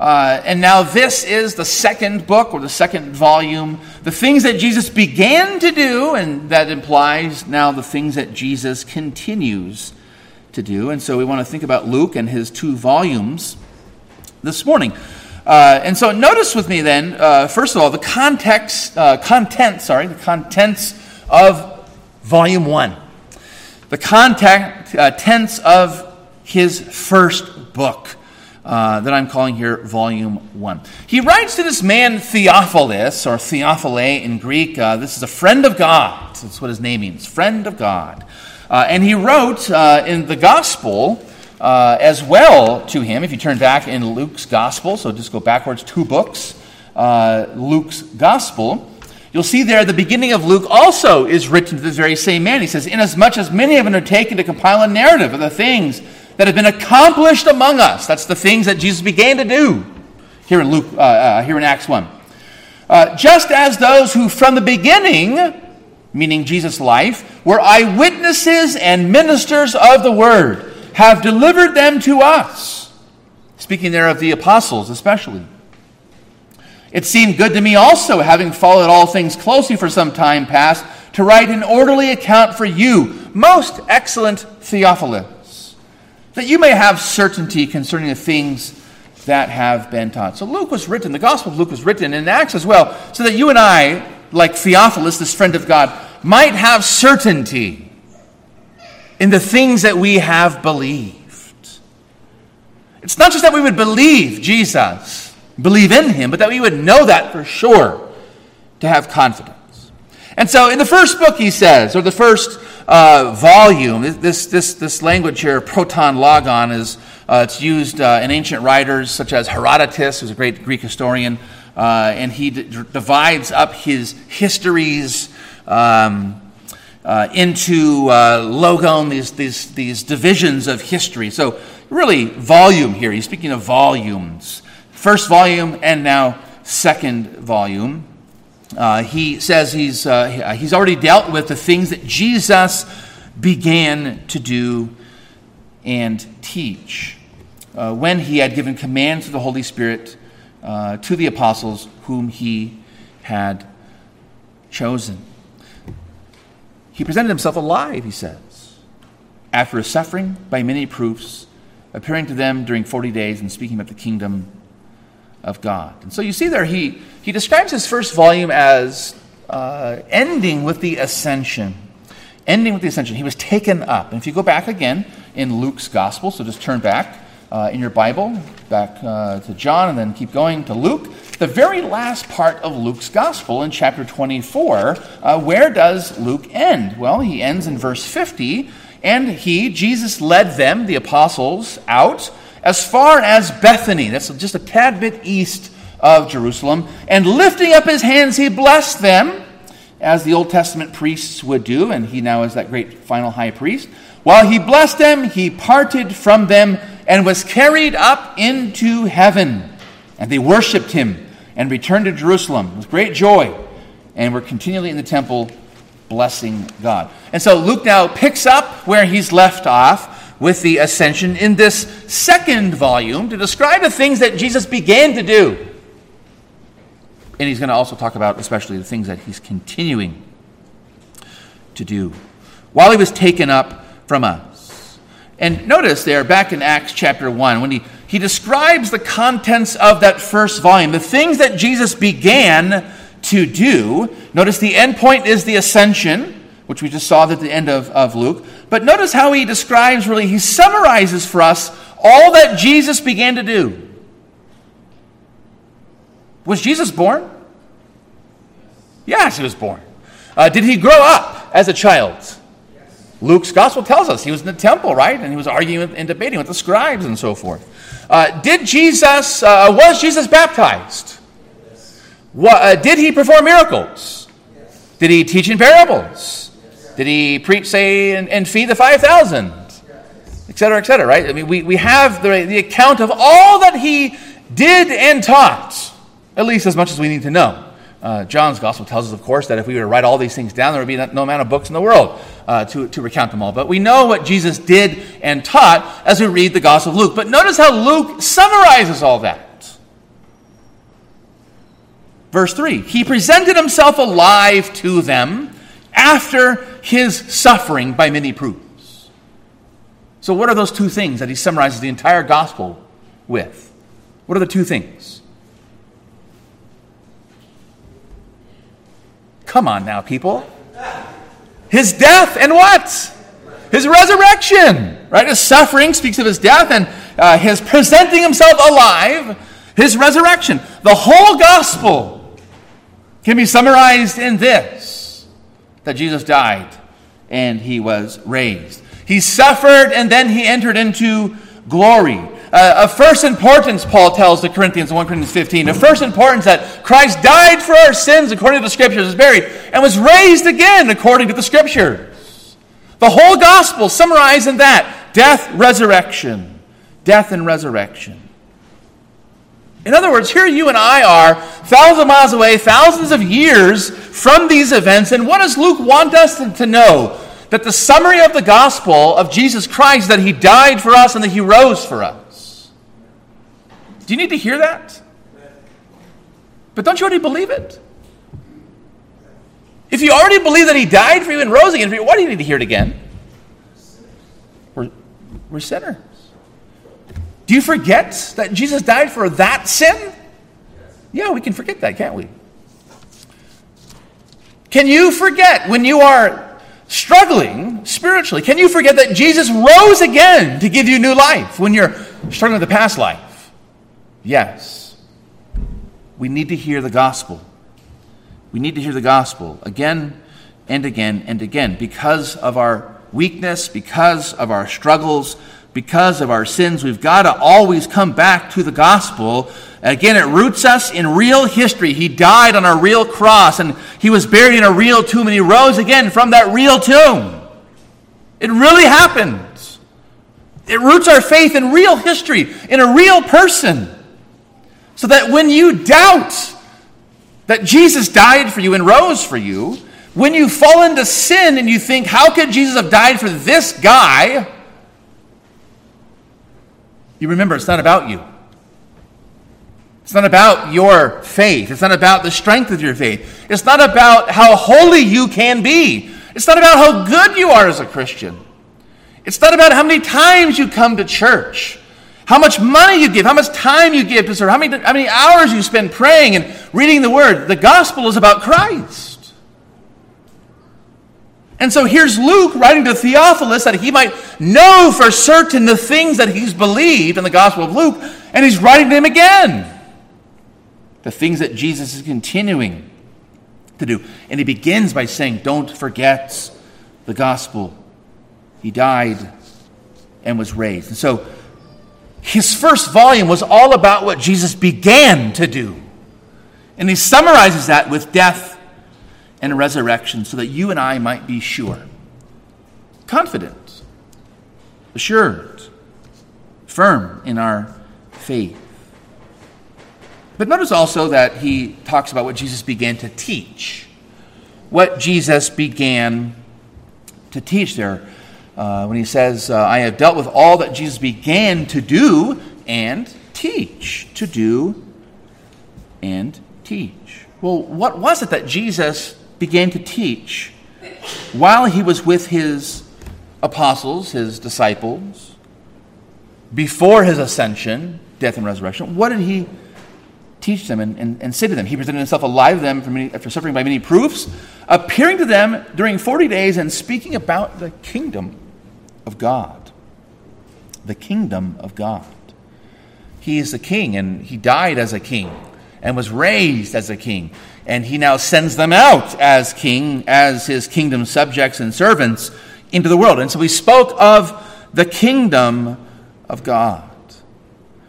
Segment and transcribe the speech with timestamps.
[0.00, 3.78] And now this is the second book or the second volume.
[4.02, 8.82] The things that Jesus began to do, and that implies now the things that Jesus
[8.84, 9.92] continues
[10.52, 10.90] to do.
[10.90, 13.56] And so we want to think about Luke and his two volumes
[14.42, 14.92] this morning.
[15.46, 19.82] Uh, and so notice with me then, uh, first of all, the context, uh, content,
[19.82, 20.94] sorry, the contents
[21.28, 21.88] of
[22.22, 22.96] volume one.
[23.88, 26.06] The content, uh, tense of
[26.44, 28.16] his first book
[28.70, 30.80] uh, that I'm calling here volume one.
[31.08, 34.78] He writes to this man Theophilus, or Theophile in Greek.
[34.78, 36.36] Uh, this is a friend of God.
[36.36, 38.24] That's what his name means, friend of God.
[38.70, 41.20] and he wrote in the gospel
[41.60, 43.22] uh, as well to him.
[43.24, 46.54] If you turn back in Luke's gospel, so just go backwards two books,
[46.96, 48.88] uh, Luke's gospel,
[49.32, 52.60] you'll see there the beginning of Luke also is written to this very same man.
[52.60, 56.00] He says, Inasmuch as many have undertaken to compile a narrative of the things
[56.40, 59.84] that have been accomplished among us, that's the things that Jesus began to do
[60.46, 62.08] here in Luke, uh, uh here in Acts 1.
[62.88, 65.36] Uh, just as those who from the beginning,
[66.14, 72.90] meaning Jesus' life, were eyewitnesses and ministers of the word have delivered them to us.
[73.58, 75.44] Speaking there of the apostles, especially.
[76.90, 80.86] It seemed good to me also, having followed all things closely for some time past,
[81.12, 85.26] to write an orderly account for you, most excellent Theophilus,
[86.40, 88.74] that you may have certainty concerning the things
[89.26, 90.38] that have been taught.
[90.38, 93.24] So Luke was written, the Gospel of Luke was written in Acts as well, so
[93.24, 95.92] that you and I, like Theophilus, this friend of God,
[96.24, 97.92] might have certainty
[99.18, 101.68] in the things that we have believed.
[103.02, 106.72] It's not just that we would believe Jesus, believe in him, but that we would
[106.72, 108.10] know that for sure
[108.80, 109.92] to have confidence.
[110.38, 112.58] And so in the first book, he says, or the first
[112.90, 118.32] uh, volume, this, this, this language here, proton logon, is uh, it's used uh, in
[118.32, 121.38] ancient writers such as Herodotus, who's a great Greek historian,
[121.76, 125.28] uh, and he d- divides up his histories
[125.68, 126.42] um,
[127.04, 131.30] uh, into uh, logon, these, these, these divisions of history.
[131.30, 133.12] So really volume here.
[133.12, 134.62] He's speaking of volumes.
[134.90, 138.09] First volume and now second volume.
[138.76, 142.84] Uh, he says he's, uh, he's already dealt with the things that Jesus
[143.38, 144.94] began to do
[145.84, 147.16] and teach
[147.74, 150.16] uh, when he had given command to the Holy Spirit
[150.62, 152.78] uh, to the apostles whom he
[153.22, 153.66] had
[154.70, 155.18] chosen.
[156.92, 158.78] He presented himself alive, he says,
[159.52, 161.46] after his suffering by many proofs
[161.92, 164.46] appearing to them during 40 days and speaking about the kingdom
[165.42, 165.94] of God.
[166.02, 169.14] And so you see there, he, he describes his first volume as
[169.48, 171.74] uh, ending with the ascension.
[172.46, 173.16] Ending with the ascension.
[173.16, 174.12] He was taken up.
[174.12, 177.18] And if you go back again in Luke's gospel, so just turn back
[177.50, 181.12] uh, in your Bible, back uh, to John, and then keep going to Luke.
[181.38, 186.98] The very last part of Luke's gospel in chapter 24, uh, where does Luke end?
[186.98, 188.70] Well, he ends in verse 50
[189.02, 192.30] and he, Jesus, led them, the apostles, out
[192.62, 194.08] as far as Bethany.
[194.08, 196.88] That's just a tad bit east of Jerusalem.
[197.08, 199.42] And lifting up his hands, he blessed them,
[200.00, 201.92] as the Old Testament priests would do.
[201.92, 203.88] And he now is that great final high priest.
[204.22, 209.68] While he blessed them, he parted from them and was carried up into heaven.
[210.18, 211.26] And they worshiped him
[211.56, 213.54] and returned to Jerusalem with great joy
[214.14, 215.50] and were continually in the temple
[216.08, 217.10] blessing God.
[217.32, 220.09] And so Luke now picks up where he's left off
[220.40, 221.82] with the ascension in this
[222.12, 225.68] second volume to describe the things that Jesus began to do.
[227.38, 230.22] And he's going to also talk about, especially, the things that he's continuing
[231.74, 232.12] to do
[232.72, 234.98] while he was taken up from us.
[235.38, 240.00] And notice there, back in Acts chapter 1, when he, he describes the contents of
[240.00, 242.92] that first volume, the things that Jesus began
[243.22, 244.14] to do.
[244.34, 247.88] Notice the end point is the ascension, which we just saw at the end of,
[247.90, 248.44] of Luke.
[248.70, 251.70] But notice how he describes, really, he summarizes for us
[252.02, 253.88] all that Jesus began to do.
[256.46, 257.28] Was Jesus born?
[259.06, 259.80] Yes, he was born.
[260.36, 262.36] Uh, did he grow up as a child?
[263.20, 265.20] Luke's gospel tells us he was in the temple, right?
[265.20, 267.66] And he was arguing and debating with the scribes and so forth.
[268.08, 271.18] Uh, did Jesus, uh, was Jesus baptized?
[272.32, 274.28] What, uh, did he perform miracles?
[274.54, 274.96] Yes.
[274.98, 276.49] Did he teach in parables?
[276.96, 279.52] Did he preach, say, and, and feed the 5,000?
[280.48, 281.28] Et cetera, et cetera, right?
[281.28, 284.16] I mean, we, we have the, the account of all that he
[284.52, 285.92] did and taught,
[286.36, 287.66] at least as much as we need to know.
[288.02, 290.34] Uh, John's gospel tells us, of course, that if we were to write all these
[290.34, 292.18] things down, there would be no amount of books in the world
[292.48, 293.52] uh, to, to recount them all.
[293.52, 297.14] But we know what Jesus did and taught as we read the gospel of Luke.
[297.14, 299.78] But notice how Luke summarizes all that.
[302.32, 305.54] Verse 3 He presented himself alive to them
[305.92, 309.10] after his suffering by many proofs.
[310.20, 312.82] So, what are those two things that he summarizes the entire gospel
[313.26, 313.72] with?
[314.26, 315.22] What are the two things?
[319.46, 320.48] Come on now, people.
[321.68, 323.16] His death and what?
[323.70, 325.26] His resurrection, right?
[325.26, 329.36] His suffering speaks of his death, and uh, his presenting himself alive,
[329.76, 330.60] his resurrection.
[330.82, 332.36] The whole gospel
[333.24, 334.99] can be summarized in this
[335.84, 336.68] that Jesus died
[337.28, 338.82] and he was raised.
[339.06, 341.36] He suffered and then he entered into
[341.68, 342.20] glory.
[342.52, 346.44] Uh, of first importance, Paul tells the Corinthians in 1 Corinthians 15, of first importance
[346.46, 350.46] that Christ died for our sins according to the Scriptures, was buried, and was raised
[350.46, 352.56] again according to the Scriptures.
[352.98, 356.60] The whole gospel summarized in that death, resurrection.
[357.04, 358.19] Death and resurrection.
[359.84, 363.90] In other words, here you and I are, thousands of miles away, thousands of years
[363.90, 367.18] from these events, and what does Luke want us to know?
[367.48, 371.24] That the summary of the gospel of Jesus Christ, that he died for us and
[371.24, 372.70] that he rose for us.
[374.06, 375.00] Do you need to hear that?
[376.74, 377.80] But don't you already believe it?
[379.90, 382.14] If you already believe that he died for you and rose again for you, why
[382.14, 383.00] do you need to hear it again?
[384.74, 384.90] We're,
[385.50, 385.96] we're sinners.
[387.50, 390.12] Do you forget that Jesus died for that sin?
[391.10, 392.28] Yeah, we can forget that, can't we?
[394.70, 398.40] Can you forget when you are struggling spiritually?
[398.40, 401.92] Can you forget that Jesus rose again to give you new life when you're
[402.30, 403.50] struggling with the past life?
[404.22, 404.96] Yes.
[406.18, 407.40] We need to hear the gospel.
[408.52, 410.22] We need to hear the gospel again
[410.68, 415.34] and again and again because of our weakness, because of our struggles,
[415.72, 416.82] because of our sins.
[416.82, 419.50] We've got to always come back to the gospel.
[419.82, 421.92] Again, it roots us in real history.
[421.92, 425.34] He died on a real cross and he was buried in a real tomb and
[425.34, 427.40] he rose again from that real tomb.
[428.40, 429.40] It really happened.
[430.66, 433.88] It roots our faith in real history, in a real person.
[434.96, 436.54] So that when you doubt
[437.46, 439.78] that Jesus died for you and rose for you,
[440.14, 443.72] when you fall into sin and you think, how could Jesus have died for this
[443.72, 444.46] guy?
[447.20, 448.22] You remember, it's not about you.
[450.02, 451.70] It's not about your faith.
[451.70, 453.46] It's not about the strength of your faith.
[453.48, 456.12] It's not about how holy you can be.
[456.34, 458.38] It's not about how good you are as a Christian.
[459.24, 461.78] It's not about how many times you come to church,
[462.24, 464.92] how much money you give, how much time you give to serve, how many, how
[464.92, 467.46] many hours you spend praying and reading the Word.
[467.46, 469.09] The gospel is about Christ.
[471.60, 476.16] And so here's Luke writing to Theophilus that he might know for certain the things
[476.16, 478.02] that he's believed in the Gospel of Luke,
[478.32, 479.78] and he's writing to him again.
[481.02, 482.90] The things that Jesus is continuing
[483.78, 484.02] to do.
[484.30, 486.50] And he begins by saying, Don't forget
[487.04, 487.74] the gospel.
[488.62, 489.32] He died
[490.22, 490.88] and was raised.
[490.88, 491.26] And so
[492.20, 495.76] his first volume was all about what Jesus began to do.
[496.78, 498.59] And he summarizes that with death
[499.42, 501.86] and resurrection so that you and I might be sure,
[503.06, 503.82] confident,
[504.94, 505.62] assured,
[506.66, 507.74] firm in our
[508.12, 508.56] faith.
[510.38, 513.86] But notice also that he talks about what Jesus began to teach.
[514.70, 516.34] What Jesus began
[517.32, 518.06] to teach there.
[518.56, 522.40] Uh, when he says, uh, I have dealt with all that Jesus began to do
[522.66, 524.08] and teach.
[524.14, 524.82] To do
[526.02, 527.26] and teach.
[527.42, 530.52] Well, what was it that Jesus began to teach
[531.32, 532.84] while he was with his
[533.42, 535.34] apostles, his disciples,
[536.54, 539.48] before his ascension, death, and resurrection, what did he
[540.40, 541.66] teach them and, and, and say to them?
[541.66, 544.28] He presented himself alive to them many, after suffering by many proofs,
[544.68, 548.36] appearing to them during 40 days and speaking about the kingdom
[549.06, 549.70] of God.
[550.84, 552.06] The kingdom of God.
[553.20, 555.30] He is the king, and he died as a king
[555.82, 557.30] and was raised as a king
[557.66, 562.30] and he now sends them out as king, as his kingdom subjects and servants
[562.72, 563.18] into the world.
[563.18, 565.76] And so he spoke of the kingdom
[566.28, 566.90] of God.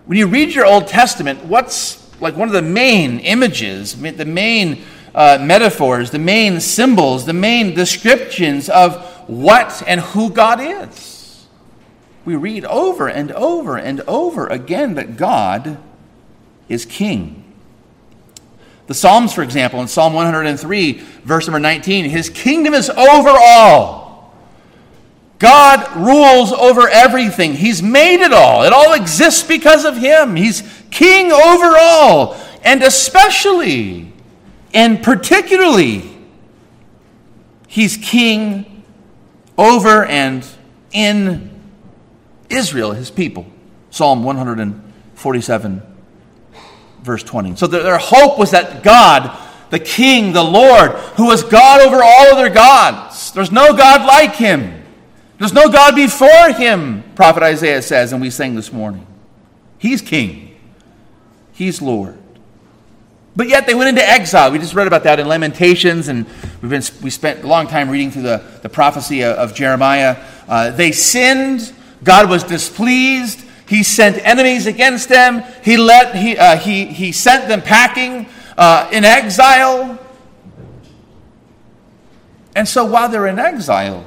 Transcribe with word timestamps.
When 0.05 0.17
you 0.17 0.27
read 0.27 0.53
your 0.53 0.65
Old 0.65 0.87
Testament, 0.87 1.45
what's 1.45 1.99
like 2.19 2.35
one 2.35 2.47
of 2.47 2.53
the 2.53 2.61
main 2.61 3.19
images, 3.19 3.99
the 3.99 4.25
main 4.25 4.83
uh, 5.13 5.37
metaphors, 5.41 6.11
the 6.11 6.19
main 6.19 6.59
symbols, 6.59 7.25
the 7.25 7.33
main 7.33 7.73
descriptions 7.73 8.69
of 8.69 9.05
what 9.27 9.83
and 9.87 10.01
who 10.01 10.29
God 10.29 10.59
is? 10.59 11.47
We 12.25 12.35
read 12.35 12.65
over 12.65 13.07
and 13.07 13.31
over 13.31 13.77
and 13.77 14.01
over 14.01 14.47
again 14.47 14.95
that 14.95 15.17
God 15.17 15.77
is 16.69 16.85
king. 16.85 17.40
The 18.91 18.95
Psalms, 18.95 19.31
for 19.31 19.41
example, 19.41 19.79
in 19.79 19.87
Psalm 19.87 20.11
103, 20.11 20.91
verse 21.23 21.47
number 21.47 21.61
19, 21.61 22.09
his 22.09 22.29
kingdom 22.29 22.73
is 22.73 22.89
over 22.89 23.29
all. 23.29 24.35
God 25.39 25.95
rules 25.95 26.51
over 26.51 26.89
everything. 26.89 27.53
He's 27.53 27.81
made 27.81 28.19
it 28.21 28.33
all. 28.33 28.63
It 28.63 28.73
all 28.73 28.91
exists 28.91 29.43
because 29.43 29.85
of 29.85 29.95
him. 29.95 30.35
He's 30.35 30.61
king 30.91 31.31
over 31.31 31.77
all. 31.79 32.35
And 32.63 32.83
especially 32.83 34.11
and 34.73 35.01
particularly, 35.01 36.13
he's 37.69 37.95
king 37.95 38.83
over 39.57 40.03
and 40.03 40.45
in 40.91 41.49
Israel, 42.49 42.91
his 42.91 43.09
people. 43.09 43.45
Psalm 43.89 44.25
147 44.25 45.90
verse 47.03 47.23
20. 47.23 47.55
So 47.55 47.67
their, 47.67 47.97
hope 47.97 48.37
was 48.37 48.51
that 48.51 48.83
God, 48.83 49.37
the 49.69 49.79
King, 49.79 50.33
the 50.33 50.43
Lord, 50.43 50.91
who 51.15 51.27
was 51.27 51.43
God 51.43 51.81
over 51.81 52.01
all 52.03 52.27
other 52.33 52.49
gods, 52.49 53.31
there's 53.31 53.51
no 53.51 53.75
God 53.75 54.05
like 54.05 54.35
him. 54.35 54.83
There's 55.37 55.53
no 55.53 55.69
God 55.69 55.95
before 55.95 56.53
him, 56.53 57.03
Prophet 57.15 57.41
Isaiah 57.41 57.81
says, 57.81 58.13
and 58.13 58.21
we 58.21 58.29
sang 58.29 58.55
this 58.55 58.71
morning. 58.71 59.07
He's 59.79 60.01
King, 60.01 60.55
He's 61.53 61.81
Lord. 61.81 62.17
But 63.35 63.47
yet 63.47 63.65
they 63.65 63.73
went 63.73 63.89
into 63.89 64.07
exile. 64.07 64.51
We 64.51 64.59
just 64.59 64.73
read 64.73 64.87
about 64.87 65.03
that 65.05 65.19
in 65.19 65.27
Lamentations, 65.27 66.09
and 66.09 66.25
we've 66.61 66.69
been, 66.69 66.83
we 67.01 67.09
spent 67.09 67.43
a 67.43 67.47
long 67.47 67.67
time 67.67 67.89
reading 67.89 68.11
through 68.11 68.23
the, 68.23 68.43
the 68.61 68.69
prophecy 68.69 69.23
of, 69.23 69.37
of 69.37 69.55
Jeremiah. 69.55 70.17
Uh, 70.47 70.71
they 70.71 70.91
sinned, 70.91 71.73
God 72.03 72.29
was 72.29 72.43
displeased, 72.43 73.43
he 73.71 73.83
sent 73.83 74.17
enemies 74.27 74.67
against 74.67 75.07
them. 75.07 75.45
He, 75.63 75.77
let, 75.77 76.13
he, 76.13 76.37
uh, 76.37 76.57
he, 76.57 76.87
he 76.87 77.13
sent 77.13 77.47
them 77.47 77.61
packing 77.61 78.27
uh, 78.57 78.89
in 78.91 79.05
exile. 79.05 79.97
And 82.53 82.67
so 82.67 82.83
while 82.83 83.07
they're 83.07 83.27
in 83.27 83.39
exile, 83.39 84.03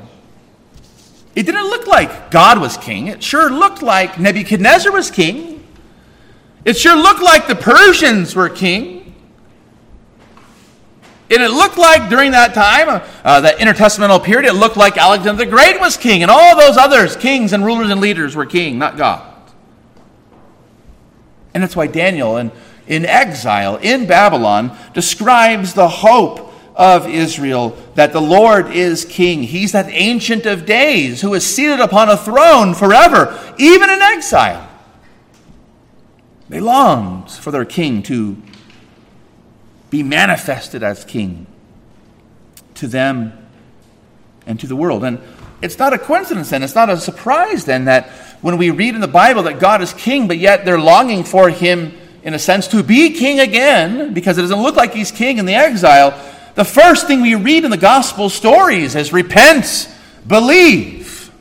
it 1.34 1.44
didn't 1.44 1.64
look 1.64 1.86
like 1.86 2.30
God 2.30 2.60
was 2.60 2.76
king. 2.76 3.06
It 3.06 3.22
sure 3.22 3.50
looked 3.50 3.80
like 3.80 4.20
Nebuchadnezzar 4.20 4.92
was 4.92 5.10
king. 5.10 5.66
It 6.66 6.76
sure 6.76 6.94
looked 6.94 7.22
like 7.22 7.48
the 7.48 7.56
Persians 7.56 8.36
were 8.36 8.50
king. 8.50 9.14
And 11.30 11.42
it 11.42 11.52
looked 11.52 11.78
like 11.78 12.10
during 12.10 12.32
that 12.32 12.52
time, 12.52 12.90
uh, 12.90 13.00
uh 13.24 13.40
that 13.40 13.56
intertestamental 13.60 14.22
period, 14.22 14.46
it 14.46 14.56
looked 14.56 14.76
like 14.76 14.98
Alexander 14.98 15.46
the 15.46 15.50
Great 15.50 15.80
was 15.80 15.96
king, 15.96 16.20
and 16.20 16.30
all 16.30 16.54
those 16.54 16.76
others, 16.76 17.16
kings 17.16 17.54
and 17.54 17.64
rulers 17.64 17.88
and 17.88 17.98
leaders, 17.98 18.36
were 18.36 18.44
king, 18.44 18.78
not 18.78 18.98
God. 18.98 19.33
And 21.54 21.62
that's 21.62 21.76
why 21.76 21.86
Daniel, 21.86 22.36
in, 22.36 22.50
in 22.86 23.06
exile 23.06 23.76
in 23.76 24.06
Babylon, 24.06 24.76
describes 24.92 25.72
the 25.72 25.88
hope 25.88 26.52
of 26.74 27.08
Israel 27.08 27.76
that 27.94 28.12
the 28.12 28.20
Lord 28.20 28.72
is 28.72 29.04
king. 29.04 29.44
He's 29.44 29.72
that 29.72 29.86
ancient 29.88 30.44
of 30.44 30.66
days 30.66 31.20
who 31.20 31.32
is 31.34 31.46
seated 31.46 31.80
upon 31.80 32.10
a 32.10 32.16
throne 32.16 32.74
forever, 32.74 33.54
even 33.58 33.88
in 33.88 34.02
exile. 34.02 34.68
They 36.48 36.60
longed 36.60 37.30
for 37.30 37.50
their 37.50 37.64
king 37.64 38.02
to 38.04 38.36
be 39.90 40.02
manifested 40.02 40.82
as 40.82 41.04
king 41.04 41.46
to 42.74 42.88
them 42.88 43.32
and 44.46 44.58
to 44.60 44.66
the 44.66 44.76
world. 44.76 45.04
And 45.04 45.20
it's 45.62 45.78
not 45.78 45.92
a 45.92 45.98
coincidence 45.98 46.50
then, 46.50 46.62
it's 46.62 46.74
not 46.74 46.90
a 46.90 46.98
surprise 46.98 47.64
then 47.64 47.84
that 47.84 48.10
when 48.44 48.58
we 48.58 48.68
read 48.68 48.94
in 48.94 49.00
the 49.00 49.08
Bible 49.08 49.44
that 49.44 49.58
God 49.58 49.80
is 49.80 49.94
king, 49.94 50.28
but 50.28 50.36
yet 50.36 50.66
they're 50.66 50.78
longing 50.78 51.24
for 51.24 51.48
him, 51.48 51.96
in 52.22 52.34
a 52.34 52.38
sense, 52.38 52.68
to 52.68 52.82
be 52.82 53.14
king 53.14 53.40
again, 53.40 54.12
because 54.12 54.36
it 54.36 54.42
doesn't 54.42 54.62
look 54.62 54.76
like 54.76 54.92
he's 54.92 55.10
king 55.10 55.38
in 55.38 55.46
the 55.46 55.54
exile. 55.54 56.10
The 56.54 56.64
first 56.66 57.06
thing 57.06 57.22
we 57.22 57.36
read 57.36 57.64
in 57.64 57.70
the 57.70 57.78
gospel 57.78 58.28
stories 58.28 58.96
is 58.96 59.14
repent, 59.14 59.88
believe. 60.26 61.32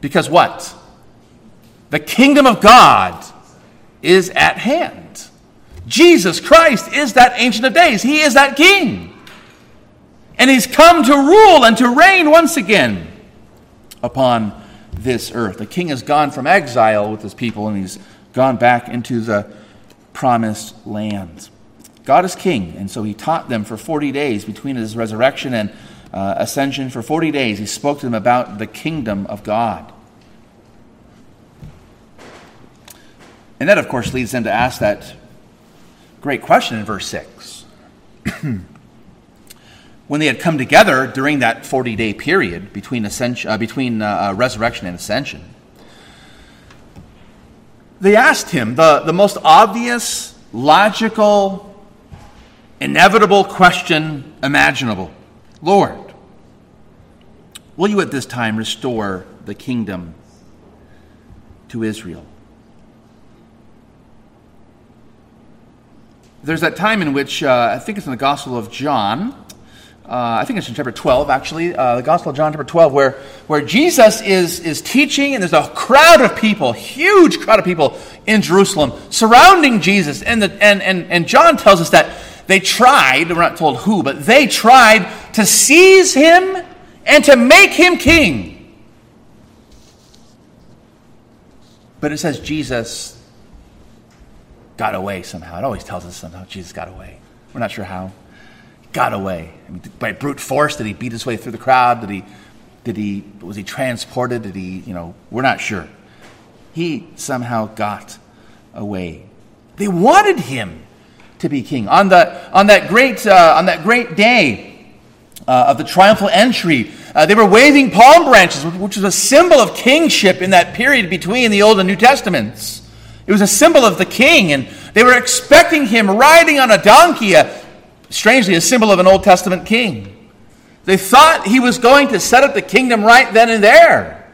Because 0.00 0.30
what? 0.30 0.74
The 1.90 2.00
kingdom 2.00 2.46
of 2.46 2.62
God 2.62 3.22
is 4.00 4.30
at 4.30 4.56
hand. 4.56 5.28
Jesus 5.86 6.40
Christ 6.40 6.90
is 6.90 7.12
that 7.12 7.34
Ancient 7.36 7.66
of 7.66 7.74
Days. 7.74 8.00
He 8.00 8.20
is 8.20 8.32
that 8.32 8.56
King. 8.56 9.12
And 10.38 10.48
He's 10.48 10.66
come 10.66 11.04
to 11.04 11.12
rule 11.14 11.66
and 11.66 11.76
to 11.76 11.94
reign 11.94 12.30
once 12.30 12.56
again 12.56 13.06
upon 14.02 14.58
this 15.02 15.32
earth. 15.34 15.58
The 15.58 15.66
King 15.66 15.88
has 15.88 16.02
gone 16.02 16.30
from 16.30 16.46
exile 16.46 17.10
with 17.10 17.22
His 17.22 17.34
people 17.34 17.68
and 17.68 17.76
He's 17.76 17.98
gone 18.32 18.56
back 18.56 18.88
into 18.88 19.20
the 19.20 19.50
promised 20.12 20.86
land. 20.86 21.48
God 22.04 22.24
is 22.24 22.34
King, 22.34 22.74
and 22.76 22.90
so 22.90 23.02
He 23.02 23.14
taught 23.14 23.48
them 23.48 23.64
for 23.64 23.76
40 23.76 24.12
days 24.12 24.44
between 24.44 24.76
His 24.76 24.96
resurrection 24.96 25.54
and 25.54 25.70
uh, 26.12 26.34
ascension. 26.38 26.90
For 26.90 27.02
40 27.02 27.30
days, 27.30 27.58
He 27.58 27.66
spoke 27.66 28.00
to 28.00 28.06
them 28.06 28.14
about 28.14 28.58
the 28.58 28.66
kingdom 28.66 29.26
of 29.26 29.42
God. 29.42 29.92
And 33.60 33.68
that, 33.68 33.78
of 33.78 33.88
course, 33.88 34.14
leads 34.14 34.30
them 34.30 34.44
to 34.44 34.52
ask 34.52 34.80
that 34.80 35.14
great 36.20 36.42
question 36.42 36.78
in 36.78 36.84
verse 36.84 37.06
6. 37.06 37.64
when 40.08 40.20
they 40.20 40.26
had 40.26 40.40
come 40.40 40.58
together 40.58 41.06
during 41.06 41.38
that 41.38 41.64
40 41.64 41.94
day 41.94 42.14
period 42.14 42.72
between, 42.72 43.04
ascension, 43.04 43.50
uh, 43.50 43.58
between 43.58 44.02
uh, 44.02 44.30
uh, 44.30 44.34
resurrection 44.34 44.86
and 44.86 44.96
ascension, 44.96 45.44
they 48.00 48.16
asked 48.16 48.50
him 48.50 48.74
the, 48.74 49.00
the 49.00 49.12
most 49.12 49.36
obvious, 49.44 50.36
logical, 50.52 51.74
inevitable 52.80 53.44
question 53.44 54.34
imaginable 54.42 55.10
Lord, 55.60 56.14
will 57.76 57.90
you 57.90 58.00
at 58.00 58.10
this 58.10 58.24
time 58.24 58.56
restore 58.56 59.26
the 59.44 59.54
kingdom 59.54 60.14
to 61.68 61.82
Israel? 61.82 62.24
There's 66.44 66.60
that 66.60 66.76
time 66.76 67.02
in 67.02 67.12
which, 67.12 67.42
uh, 67.42 67.72
I 67.74 67.80
think 67.80 67.98
it's 67.98 68.06
in 68.06 68.12
the 68.12 68.16
Gospel 68.16 68.56
of 68.56 68.70
John, 68.70 69.34
uh, 70.08 70.38
I 70.40 70.46
think 70.46 70.58
it's 70.58 70.68
in 70.68 70.74
chapter 70.74 70.90
12, 70.90 71.28
actually, 71.28 71.76
uh, 71.76 71.96
the 71.96 72.02
Gospel 72.02 72.30
of 72.30 72.36
John, 72.36 72.50
chapter 72.50 72.64
12, 72.64 72.94
where, 72.94 73.10
where 73.46 73.60
Jesus 73.60 74.22
is, 74.22 74.58
is 74.60 74.80
teaching, 74.80 75.34
and 75.34 75.42
there's 75.42 75.52
a 75.52 75.68
crowd 75.74 76.22
of 76.22 76.34
people, 76.34 76.72
huge 76.72 77.40
crowd 77.40 77.58
of 77.58 77.66
people 77.66 77.98
in 78.26 78.40
Jerusalem 78.40 78.98
surrounding 79.10 79.82
Jesus. 79.82 80.22
And, 80.22 80.42
the, 80.42 80.50
and, 80.64 80.80
and, 80.80 81.12
and 81.12 81.28
John 81.28 81.58
tells 81.58 81.82
us 81.82 81.90
that 81.90 82.18
they 82.46 82.58
tried, 82.58 83.28
we're 83.28 83.34
not 83.34 83.58
told 83.58 83.76
who, 83.78 84.02
but 84.02 84.24
they 84.24 84.46
tried 84.46 85.12
to 85.34 85.44
seize 85.44 86.14
him 86.14 86.56
and 87.04 87.24
to 87.24 87.36
make 87.36 87.72
him 87.72 87.98
king. 87.98 88.78
But 92.00 92.12
it 92.12 92.18
says 92.18 92.40
Jesus 92.40 93.22
got 94.78 94.94
away 94.94 95.22
somehow. 95.22 95.58
It 95.58 95.64
always 95.64 95.84
tells 95.84 96.06
us 96.06 96.16
somehow 96.16 96.46
Jesus 96.46 96.72
got 96.72 96.88
away. 96.88 97.18
We're 97.52 97.60
not 97.60 97.72
sure 97.72 97.84
how. 97.84 98.12
Got 98.92 99.12
away. 99.12 99.52
I 99.66 99.70
mean, 99.70 99.82
by 99.98 100.12
brute 100.12 100.40
force, 100.40 100.76
did 100.76 100.86
he 100.86 100.92
beat 100.92 101.12
his 101.12 101.26
way 101.26 101.36
through 101.36 101.52
the 101.52 101.58
crowd? 101.58 102.00
Did 102.00 102.10
he, 102.10 102.24
did 102.84 102.96
he, 102.96 103.24
was 103.40 103.56
he 103.56 103.62
transported? 103.62 104.42
Did 104.42 104.54
he, 104.54 104.78
you 104.80 104.94
know, 104.94 105.14
we're 105.30 105.42
not 105.42 105.60
sure. 105.60 105.88
He 106.72 107.08
somehow 107.16 107.66
got 107.66 108.18
away. 108.74 109.26
They 109.76 109.88
wanted 109.88 110.40
him 110.40 110.82
to 111.40 111.48
be 111.48 111.62
king. 111.62 111.88
On, 111.88 112.08
the, 112.08 112.50
on, 112.52 112.68
that, 112.68 112.88
great, 112.88 113.26
uh, 113.26 113.54
on 113.56 113.66
that 113.66 113.82
great 113.82 114.16
day 114.16 114.86
uh, 115.46 115.66
of 115.68 115.78
the 115.78 115.84
triumphal 115.84 116.28
entry, 116.28 116.90
uh, 117.14 117.26
they 117.26 117.34
were 117.34 117.46
waving 117.46 117.90
palm 117.90 118.24
branches, 118.24 118.64
which 118.64 118.96
was 118.96 119.04
a 119.04 119.12
symbol 119.12 119.58
of 119.58 119.74
kingship 119.76 120.42
in 120.42 120.50
that 120.50 120.74
period 120.74 121.10
between 121.10 121.50
the 121.50 121.62
Old 121.62 121.78
and 121.78 121.86
New 121.86 121.96
Testaments. 121.96 122.88
It 123.26 123.32
was 123.32 123.40
a 123.40 123.46
symbol 123.46 123.84
of 123.84 123.98
the 123.98 124.06
king, 124.06 124.52
and 124.52 124.66
they 124.94 125.04
were 125.04 125.16
expecting 125.16 125.86
him 125.86 126.10
riding 126.10 126.58
on 126.58 126.70
a 126.70 126.82
donkey, 126.82 127.34
a, 127.34 127.64
strangely, 128.10 128.54
a 128.54 128.60
symbol 128.60 128.90
of 128.90 128.98
an 128.98 129.06
Old 129.06 129.24
Testament 129.24 129.66
king. 129.66 130.30
They 130.84 130.96
thought 130.96 131.46
he 131.46 131.60
was 131.60 131.78
going 131.78 132.08
to 132.08 132.20
set 132.20 132.44
up 132.44 132.54
the 132.54 132.62
kingdom 132.62 133.04
right 133.04 133.32
then 133.32 133.50
and 133.50 133.62
there. 133.62 134.26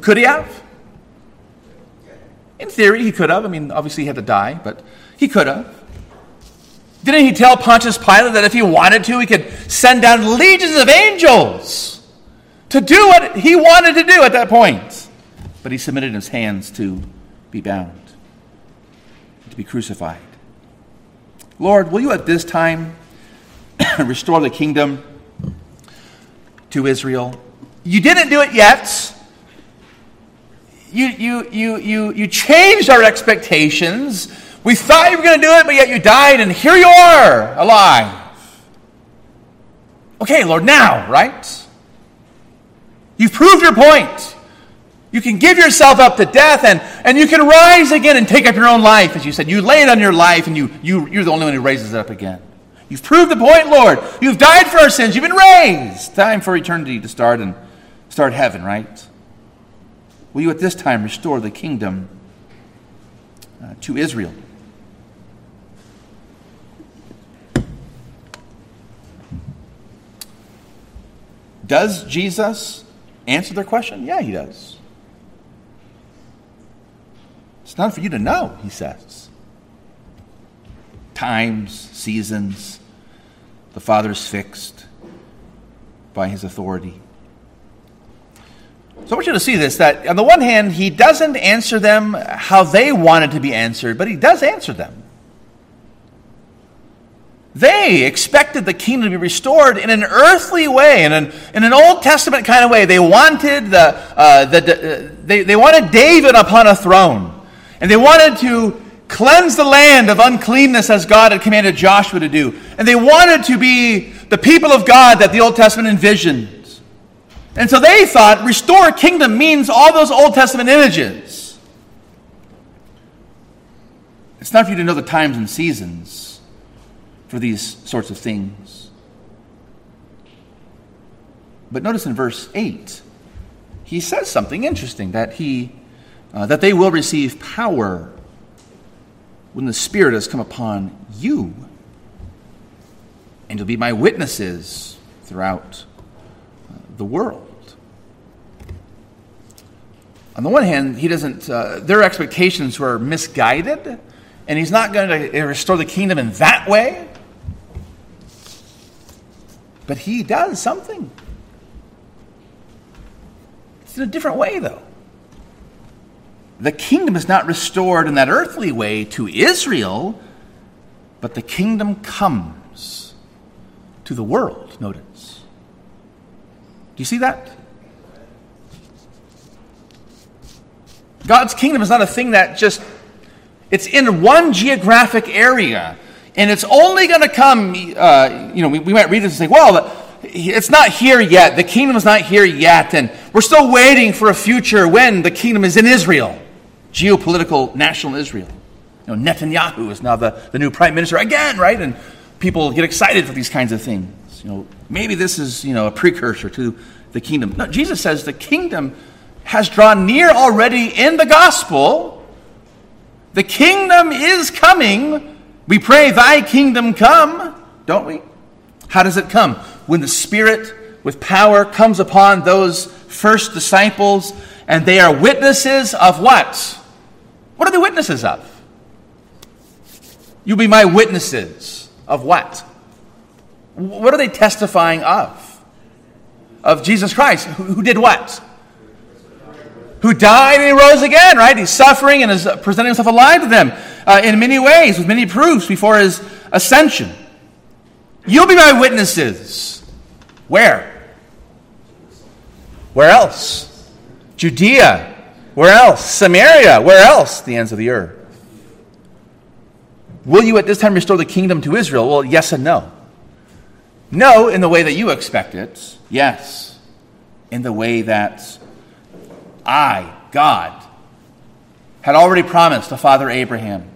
Could 0.00 0.16
he 0.16 0.24
have? 0.24 0.62
In 2.58 2.68
theory, 2.68 3.02
he 3.04 3.12
could 3.12 3.30
have. 3.30 3.44
I 3.44 3.48
mean, 3.48 3.70
obviously, 3.70 4.02
he 4.02 4.06
had 4.06 4.16
to 4.16 4.22
die, 4.22 4.60
but 4.62 4.82
he 5.16 5.28
could 5.28 5.46
have. 5.46 5.80
Didn't 7.04 7.24
he 7.24 7.32
tell 7.32 7.56
Pontius 7.56 7.96
Pilate 7.96 8.34
that 8.34 8.44
if 8.44 8.52
he 8.52 8.62
wanted 8.62 9.04
to, 9.04 9.18
he 9.18 9.26
could 9.26 9.50
send 9.70 10.02
down 10.02 10.38
legions 10.38 10.76
of 10.76 10.88
angels 10.88 12.06
to 12.68 12.80
do 12.80 13.06
what 13.06 13.36
he 13.36 13.56
wanted 13.56 13.94
to 13.94 14.04
do 14.04 14.22
at 14.22 14.32
that 14.32 14.48
point? 14.48 15.08
But 15.62 15.72
he 15.72 15.78
submitted 15.78 16.12
his 16.12 16.28
hands 16.28 16.70
to 16.72 17.00
be 17.50 17.60
bound, 17.60 18.00
to 19.48 19.56
be 19.56 19.64
crucified. 19.64 20.20
Lord, 21.60 21.92
will 21.92 22.00
you 22.00 22.10
at 22.10 22.24
this 22.24 22.42
time 22.42 22.96
restore 23.98 24.40
the 24.40 24.48
kingdom 24.48 25.04
to 26.70 26.86
Israel? 26.86 27.38
You 27.84 28.00
didn't 28.00 28.30
do 28.30 28.40
it 28.40 28.54
yet. 28.54 29.14
You, 30.90 31.08
you, 31.08 31.50
you, 31.50 31.76
you, 31.76 32.12
you 32.14 32.26
changed 32.26 32.88
our 32.88 33.02
expectations. 33.02 34.28
We 34.64 34.74
thought 34.74 35.10
you 35.10 35.18
were 35.18 35.22
going 35.22 35.38
to 35.38 35.46
do 35.46 35.52
it, 35.52 35.66
but 35.66 35.74
yet 35.74 35.90
you 35.90 35.98
died, 35.98 36.40
and 36.40 36.50
here 36.50 36.76
you 36.76 36.88
are, 36.88 37.58
alive. 37.58 38.16
Okay, 40.22 40.44
Lord, 40.44 40.64
now, 40.64 41.10
right? 41.10 41.66
You've 43.18 43.34
proved 43.34 43.62
your 43.62 43.74
point. 43.74 44.34
You 45.12 45.20
can 45.20 45.38
give 45.38 45.58
yourself 45.58 45.98
up 45.98 46.16
to 46.18 46.24
death 46.24 46.64
and, 46.64 46.80
and 47.04 47.18
you 47.18 47.26
can 47.26 47.46
rise 47.46 47.90
again 47.90 48.16
and 48.16 48.28
take 48.28 48.46
up 48.46 48.54
your 48.54 48.68
own 48.68 48.80
life. 48.80 49.16
As 49.16 49.26
you 49.26 49.32
said, 49.32 49.48
you 49.48 49.60
lay 49.60 49.82
it 49.82 49.88
on 49.88 49.98
your 49.98 50.12
life 50.12 50.46
and 50.46 50.56
you, 50.56 50.70
you, 50.82 51.08
you're 51.08 51.24
the 51.24 51.32
only 51.32 51.46
one 51.46 51.54
who 51.54 51.60
raises 51.60 51.92
it 51.92 51.98
up 51.98 52.10
again. 52.10 52.40
You've 52.88 53.02
proved 53.02 53.30
the 53.30 53.36
point, 53.36 53.68
Lord. 53.68 53.98
You've 54.20 54.38
died 54.38 54.66
for 54.66 54.78
our 54.78 54.90
sins. 54.90 55.14
You've 55.14 55.22
been 55.22 55.32
raised. 55.32 56.14
Time 56.14 56.40
for 56.40 56.56
eternity 56.56 57.00
to 57.00 57.08
start 57.08 57.40
and 57.40 57.54
start 58.08 58.32
heaven, 58.32 58.64
right? 58.64 59.06
Will 60.32 60.42
you 60.42 60.50
at 60.50 60.58
this 60.58 60.74
time 60.74 61.02
restore 61.02 61.40
the 61.40 61.50
kingdom 61.50 62.08
uh, 63.62 63.74
to 63.82 63.96
Israel? 63.96 64.32
Does 71.64 72.04
Jesus 72.04 72.84
answer 73.28 73.54
their 73.54 73.62
question? 73.62 74.04
Yeah, 74.04 74.20
he 74.20 74.32
does. 74.32 74.79
It's 77.70 77.78
not 77.78 77.94
for 77.94 78.00
you 78.00 78.08
to 78.08 78.18
know, 78.18 78.58
he 78.64 78.68
says. 78.68 79.28
Times, 81.14 81.70
seasons, 81.92 82.80
the 83.74 83.80
Father's 83.80 84.26
fixed 84.26 84.86
by 86.12 86.26
his 86.26 86.42
authority. 86.42 87.00
So 89.06 89.12
I 89.12 89.14
want 89.14 89.28
you 89.28 89.34
to 89.34 89.38
see 89.38 89.54
this 89.54 89.76
that 89.76 90.04
on 90.08 90.16
the 90.16 90.24
one 90.24 90.40
hand, 90.40 90.72
he 90.72 90.90
doesn't 90.90 91.36
answer 91.36 91.78
them 91.78 92.14
how 92.14 92.64
they 92.64 92.90
wanted 92.90 93.30
to 93.30 93.40
be 93.40 93.54
answered, 93.54 93.96
but 93.96 94.08
he 94.08 94.16
does 94.16 94.42
answer 94.42 94.72
them. 94.72 95.04
They 97.54 98.04
expected 98.04 98.64
the 98.64 98.74
kingdom 98.74 99.12
to 99.12 99.16
be 99.16 99.22
restored 99.22 99.78
in 99.78 99.90
an 99.90 100.02
earthly 100.02 100.66
way, 100.66 101.04
in 101.04 101.12
an, 101.12 101.32
in 101.54 101.62
an 101.62 101.72
Old 101.72 102.02
Testament 102.02 102.44
kind 102.44 102.64
of 102.64 102.70
way. 102.72 102.84
They 102.84 102.98
wanted, 102.98 103.70
the, 103.70 103.94
uh, 104.16 104.44
the, 104.46 104.58
uh, 104.58 105.14
they, 105.22 105.44
they 105.44 105.54
wanted 105.54 105.92
David 105.92 106.34
upon 106.34 106.66
a 106.66 106.74
throne. 106.74 107.36
And 107.80 107.90
they 107.90 107.96
wanted 107.96 108.38
to 108.38 108.80
cleanse 109.08 109.56
the 109.56 109.64
land 109.64 110.08
of 110.08 110.18
uncleanness 110.18 110.88
as 110.88 111.04
God 111.04 111.32
had 111.32 111.42
commanded 111.42 111.76
Joshua 111.76 112.20
to 112.20 112.28
do. 112.28 112.58
And 112.78 112.86
they 112.86 112.94
wanted 112.94 113.44
to 113.44 113.58
be 113.58 114.10
the 114.10 114.38
people 114.38 114.70
of 114.70 114.86
God 114.86 115.18
that 115.18 115.32
the 115.32 115.40
Old 115.40 115.56
Testament 115.56 115.88
envisioned. 115.88 116.80
And 117.56 117.68
so 117.68 117.80
they 117.80 118.06
thought 118.06 118.44
restore 118.44 118.92
kingdom 118.92 119.36
means 119.36 119.68
all 119.68 119.92
those 119.92 120.10
Old 120.10 120.34
Testament 120.34 120.68
images. 120.68 121.58
It's 124.40 124.52
not 124.52 124.64
for 124.64 124.70
you 124.70 124.76
to 124.78 124.84
know 124.84 124.94
the 124.94 125.02
times 125.02 125.36
and 125.36 125.50
seasons 125.50 126.40
for 127.28 127.38
these 127.38 127.76
sorts 127.88 128.10
of 128.10 128.18
things. 128.18 128.90
But 131.70 131.82
notice 131.82 132.06
in 132.06 132.14
verse 132.14 132.48
8, 132.54 133.02
he 133.84 134.00
says 134.00 134.28
something 134.28 134.64
interesting 134.64 135.12
that 135.12 135.34
he 135.34 135.72
uh, 136.32 136.46
that 136.46 136.60
they 136.60 136.72
will 136.72 136.90
receive 136.90 137.40
power 137.40 138.10
when 139.52 139.64
the 139.64 139.72
Spirit 139.72 140.14
has 140.14 140.28
come 140.28 140.40
upon 140.40 140.96
you, 141.16 141.54
and 143.48 143.58
you'll 143.58 143.66
be 143.66 143.76
my 143.76 143.92
witnesses 143.92 144.96
throughout 145.24 145.84
uh, 146.68 146.74
the 146.96 147.04
world. 147.04 147.46
On 150.36 150.44
the 150.44 150.50
one 150.50 150.62
hand, 150.62 150.98
he 150.98 151.08
doesn't, 151.08 151.50
uh, 151.50 151.80
their 151.80 152.02
expectations 152.02 152.78
were 152.78 152.98
misguided, 152.98 153.98
and 154.46 154.58
he's 154.58 154.70
not 154.70 154.92
going 154.92 155.32
to 155.32 155.42
restore 155.42 155.76
the 155.76 155.84
kingdom 155.84 156.18
in 156.18 156.30
that 156.32 156.68
way. 156.68 157.08
But 159.86 159.98
he 159.98 160.22
does 160.22 160.62
something. 160.62 161.10
It's 163.82 163.96
in 163.96 164.04
a 164.04 164.06
different 164.06 164.36
way, 164.36 164.60
though. 164.60 164.80
The 166.60 166.72
kingdom 166.72 167.16
is 167.16 167.26
not 167.26 167.46
restored 167.46 168.06
in 168.06 168.14
that 168.14 168.28
earthly 168.28 168.70
way 168.70 169.04
to 169.06 169.26
Israel, 169.26 170.20
but 171.20 171.34
the 171.34 171.42
kingdom 171.42 171.96
comes 171.96 173.14
to 174.04 174.14
the 174.14 174.22
world, 174.22 174.78
notice. 174.80 175.42
Do 176.96 177.00
you 177.00 177.04
see 177.04 177.18
that? 177.18 177.50
God's 181.26 181.54
kingdom 181.54 181.80
is 181.80 181.88
not 181.88 182.02
a 182.02 182.06
thing 182.06 182.32
that 182.32 182.58
just, 182.58 182.82
it's 183.70 183.86
in 183.86 184.20
one 184.20 184.52
geographic 184.52 185.28
area. 185.28 185.96
And 186.36 186.50
it's 186.50 186.64
only 186.64 187.06
going 187.06 187.22
to 187.22 187.28
come, 187.28 187.70
uh, 187.96 188.50
you 188.54 188.62
know, 188.62 188.68
we, 188.68 188.80
we 188.80 188.92
might 188.92 189.10
read 189.10 189.22
this 189.22 189.32
and 189.32 189.38
say, 189.38 189.46
well, 189.46 189.96
it's 190.22 190.70
not 190.70 190.88
here 190.88 191.20
yet. 191.20 191.56
The 191.56 191.64
kingdom 191.64 191.96
is 191.96 192.04
not 192.04 192.22
here 192.22 192.44
yet. 192.44 192.94
And 192.94 193.10
we're 193.32 193.40
still 193.40 193.72
waiting 193.72 194.12
for 194.12 194.28
a 194.28 194.34
future 194.34 194.86
when 194.88 195.22
the 195.22 195.30
kingdom 195.30 195.64
is 195.64 195.76
in 195.76 195.86
Israel, 195.86 196.38
geopolitical 196.92 197.74
national 197.74 198.14
Israel. 198.16 198.48
You 199.06 199.16
know, 199.16 199.32
Netanyahu 199.32 199.90
is 199.90 200.02
now 200.02 200.16
the, 200.16 200.30
the 200.52 200.58
new 200.58 200.70
prime 200.70 200.94
minister 200.94 201.16
again, 201.16 201.58
right? 201.58 201.80
And 201.80 201.96
people 202.38 202.72
get 202.72 202.84
excited 202.84 203.26
for 203.26 203.32
these 203.32 203.48
kinds 203.48 203.72
of 203.72 203.82
things. 203.82 204.42
You 204.44 204.50
know, 204.50 204.66
maybe 204.88 205.14
this 205.14 205.38
is, 205.38 205.64
you 205.64 205.74
know, 205.74 205.86
a 205.86 205.90
precursor 205.90 206.48
to 206.50 206.78
the 207.12 207.20
kingdom. 207.20 207.54
No, 207.56 207.66
Jesus 207.66 208.00
says 208.00 208.24
the 208.24 208.32
kingdom 208.32 208.94
has 209.44 209.68
drawn 209.68 210.06
near 210.06 210.30
already 210.30 210.88
in 210.88 211.16
the 211.16 211.26
gospel. 211.26 212.26
The 213.34 213.42
kingdom 213.42 214.12
is 214.12 214.50
coming. 214.50 215.36
We 215.66 215.78
pray, 215.78 216.10
Thy 216.10 216.42
kingdom 216.42 216.94
come, 216.94 217.62
don't 217.86 218.06
we? 218.06 218.22
How 218.88 219.02
does 219.02 219.16
it 219.16 219.28
come? 219.28 219.54
When 219.86 220.00
the 220.00 220.08
Spirit 220.08 220.74
with 221.04 221.20
power 221.20 221.64
comes 221.64 222.00
upon 222.00 222.44
those 222.44 222.86
first 222.86 223.54
disciples, 223.54 224.32
and 224.66 224.86
they 224.86 225.00
are 225.00 225.14
witnesses 225.14 225.94
of 225.94 226.20
what? 226.20 226.79
What 227.60 227.68
are 227.68 227.72
they 227.72 227.78
witnesses 227.78 228.24
of? 228.24 228.62
You'll 230.46 230.56
be 230.56 230.66
my 230.66 230.86
witnesses 230.86 231.90
of 232.08 232.24
what? 232.24 232.60
What 233.74 234.14
are 234.14 234.16
they 234.16 234.28
testifying 234.28 235.02
of? 235.02 235.62
Of 236.64 236.82
Jesus 236.82 237.12
Christ, 237.12 237.48
who, 237.48 237.64
who 237.64 237.82
did 237.82 237.98
what? 237.98 238.42
who 240.00 240.14
died 240.14 240.58
and 240.58 240.78
he 240.78 240.86
rose 240.86 241.02
again, 241.02 241.36
right? 241.36 241.54
He's 241.58 241.68
suffering 241.68 242.22
and 242.22 242.32
is 242.32 242.48
presenting 242.62 242.86
himself 242.86 243.08
alive 243.08 243.42
to 243.42 243.48
them 243.48 243.72
uh, 244.06 244.22
in 244.24 244.38
many 244.38 244.58
ways, 244.58 244.96
with 244.96 245.06
many 245.06 245.26
proofs 245.26 245.66
before 245.66 245.98
his 245.98 246.26
ascension. 246.52 247.12
You'll 248.26 248.46
be 248.46 248.56
my 248.56 248.80
witnesses. 248.80 249.82
Where? 250.48 251.14
Where 252.94 253.10
else? 253.10 253.90
Judea. 254.38 255.19
Where 255.60 255.74
else? 255.74 256.10
Samaria. 256.10 256.80
Where 256.80 257.04
else? 257.04 257.42
The 257.42 257.56
ends 257.56 257.70
of 257.70 257.76
the 257.76 257.90
earth. 257.90 258.16
Will 260.24 260.42
you 260.42 260.56
at 260.56 260.64
this 260.64 260.78
time 260.78 260.94
restore 260.94 261.18
the 261.18 261.26
kingdom 261.26 261.60
to 261.60 261.76
Israel? 261.76 262.08
Well, 262.08 262.24
yes 262.24 262.52
and 262.52 262.64
no. 262.64 262.90
No, 264.10 264.48
in 264.48 264.62
the 264.62 264.70
way 264.70 264.82
that 264.84 264.94
you 264.94 265.10
expect 265.10 265.54
it. 265.54 265.98
Yes, 266.08 266.78
in 267.50 267.60
the 267.60 267.74
way 267.74 268.00
that 268.00 268.58
I, 269.66 270.16
God, 270.32 270.82
had 272.00 272.14
already 272.14 272.42
promised 272.42 272.88
to 272.88 272.96
father 272.96 273.28
Abraham 273.28 273.86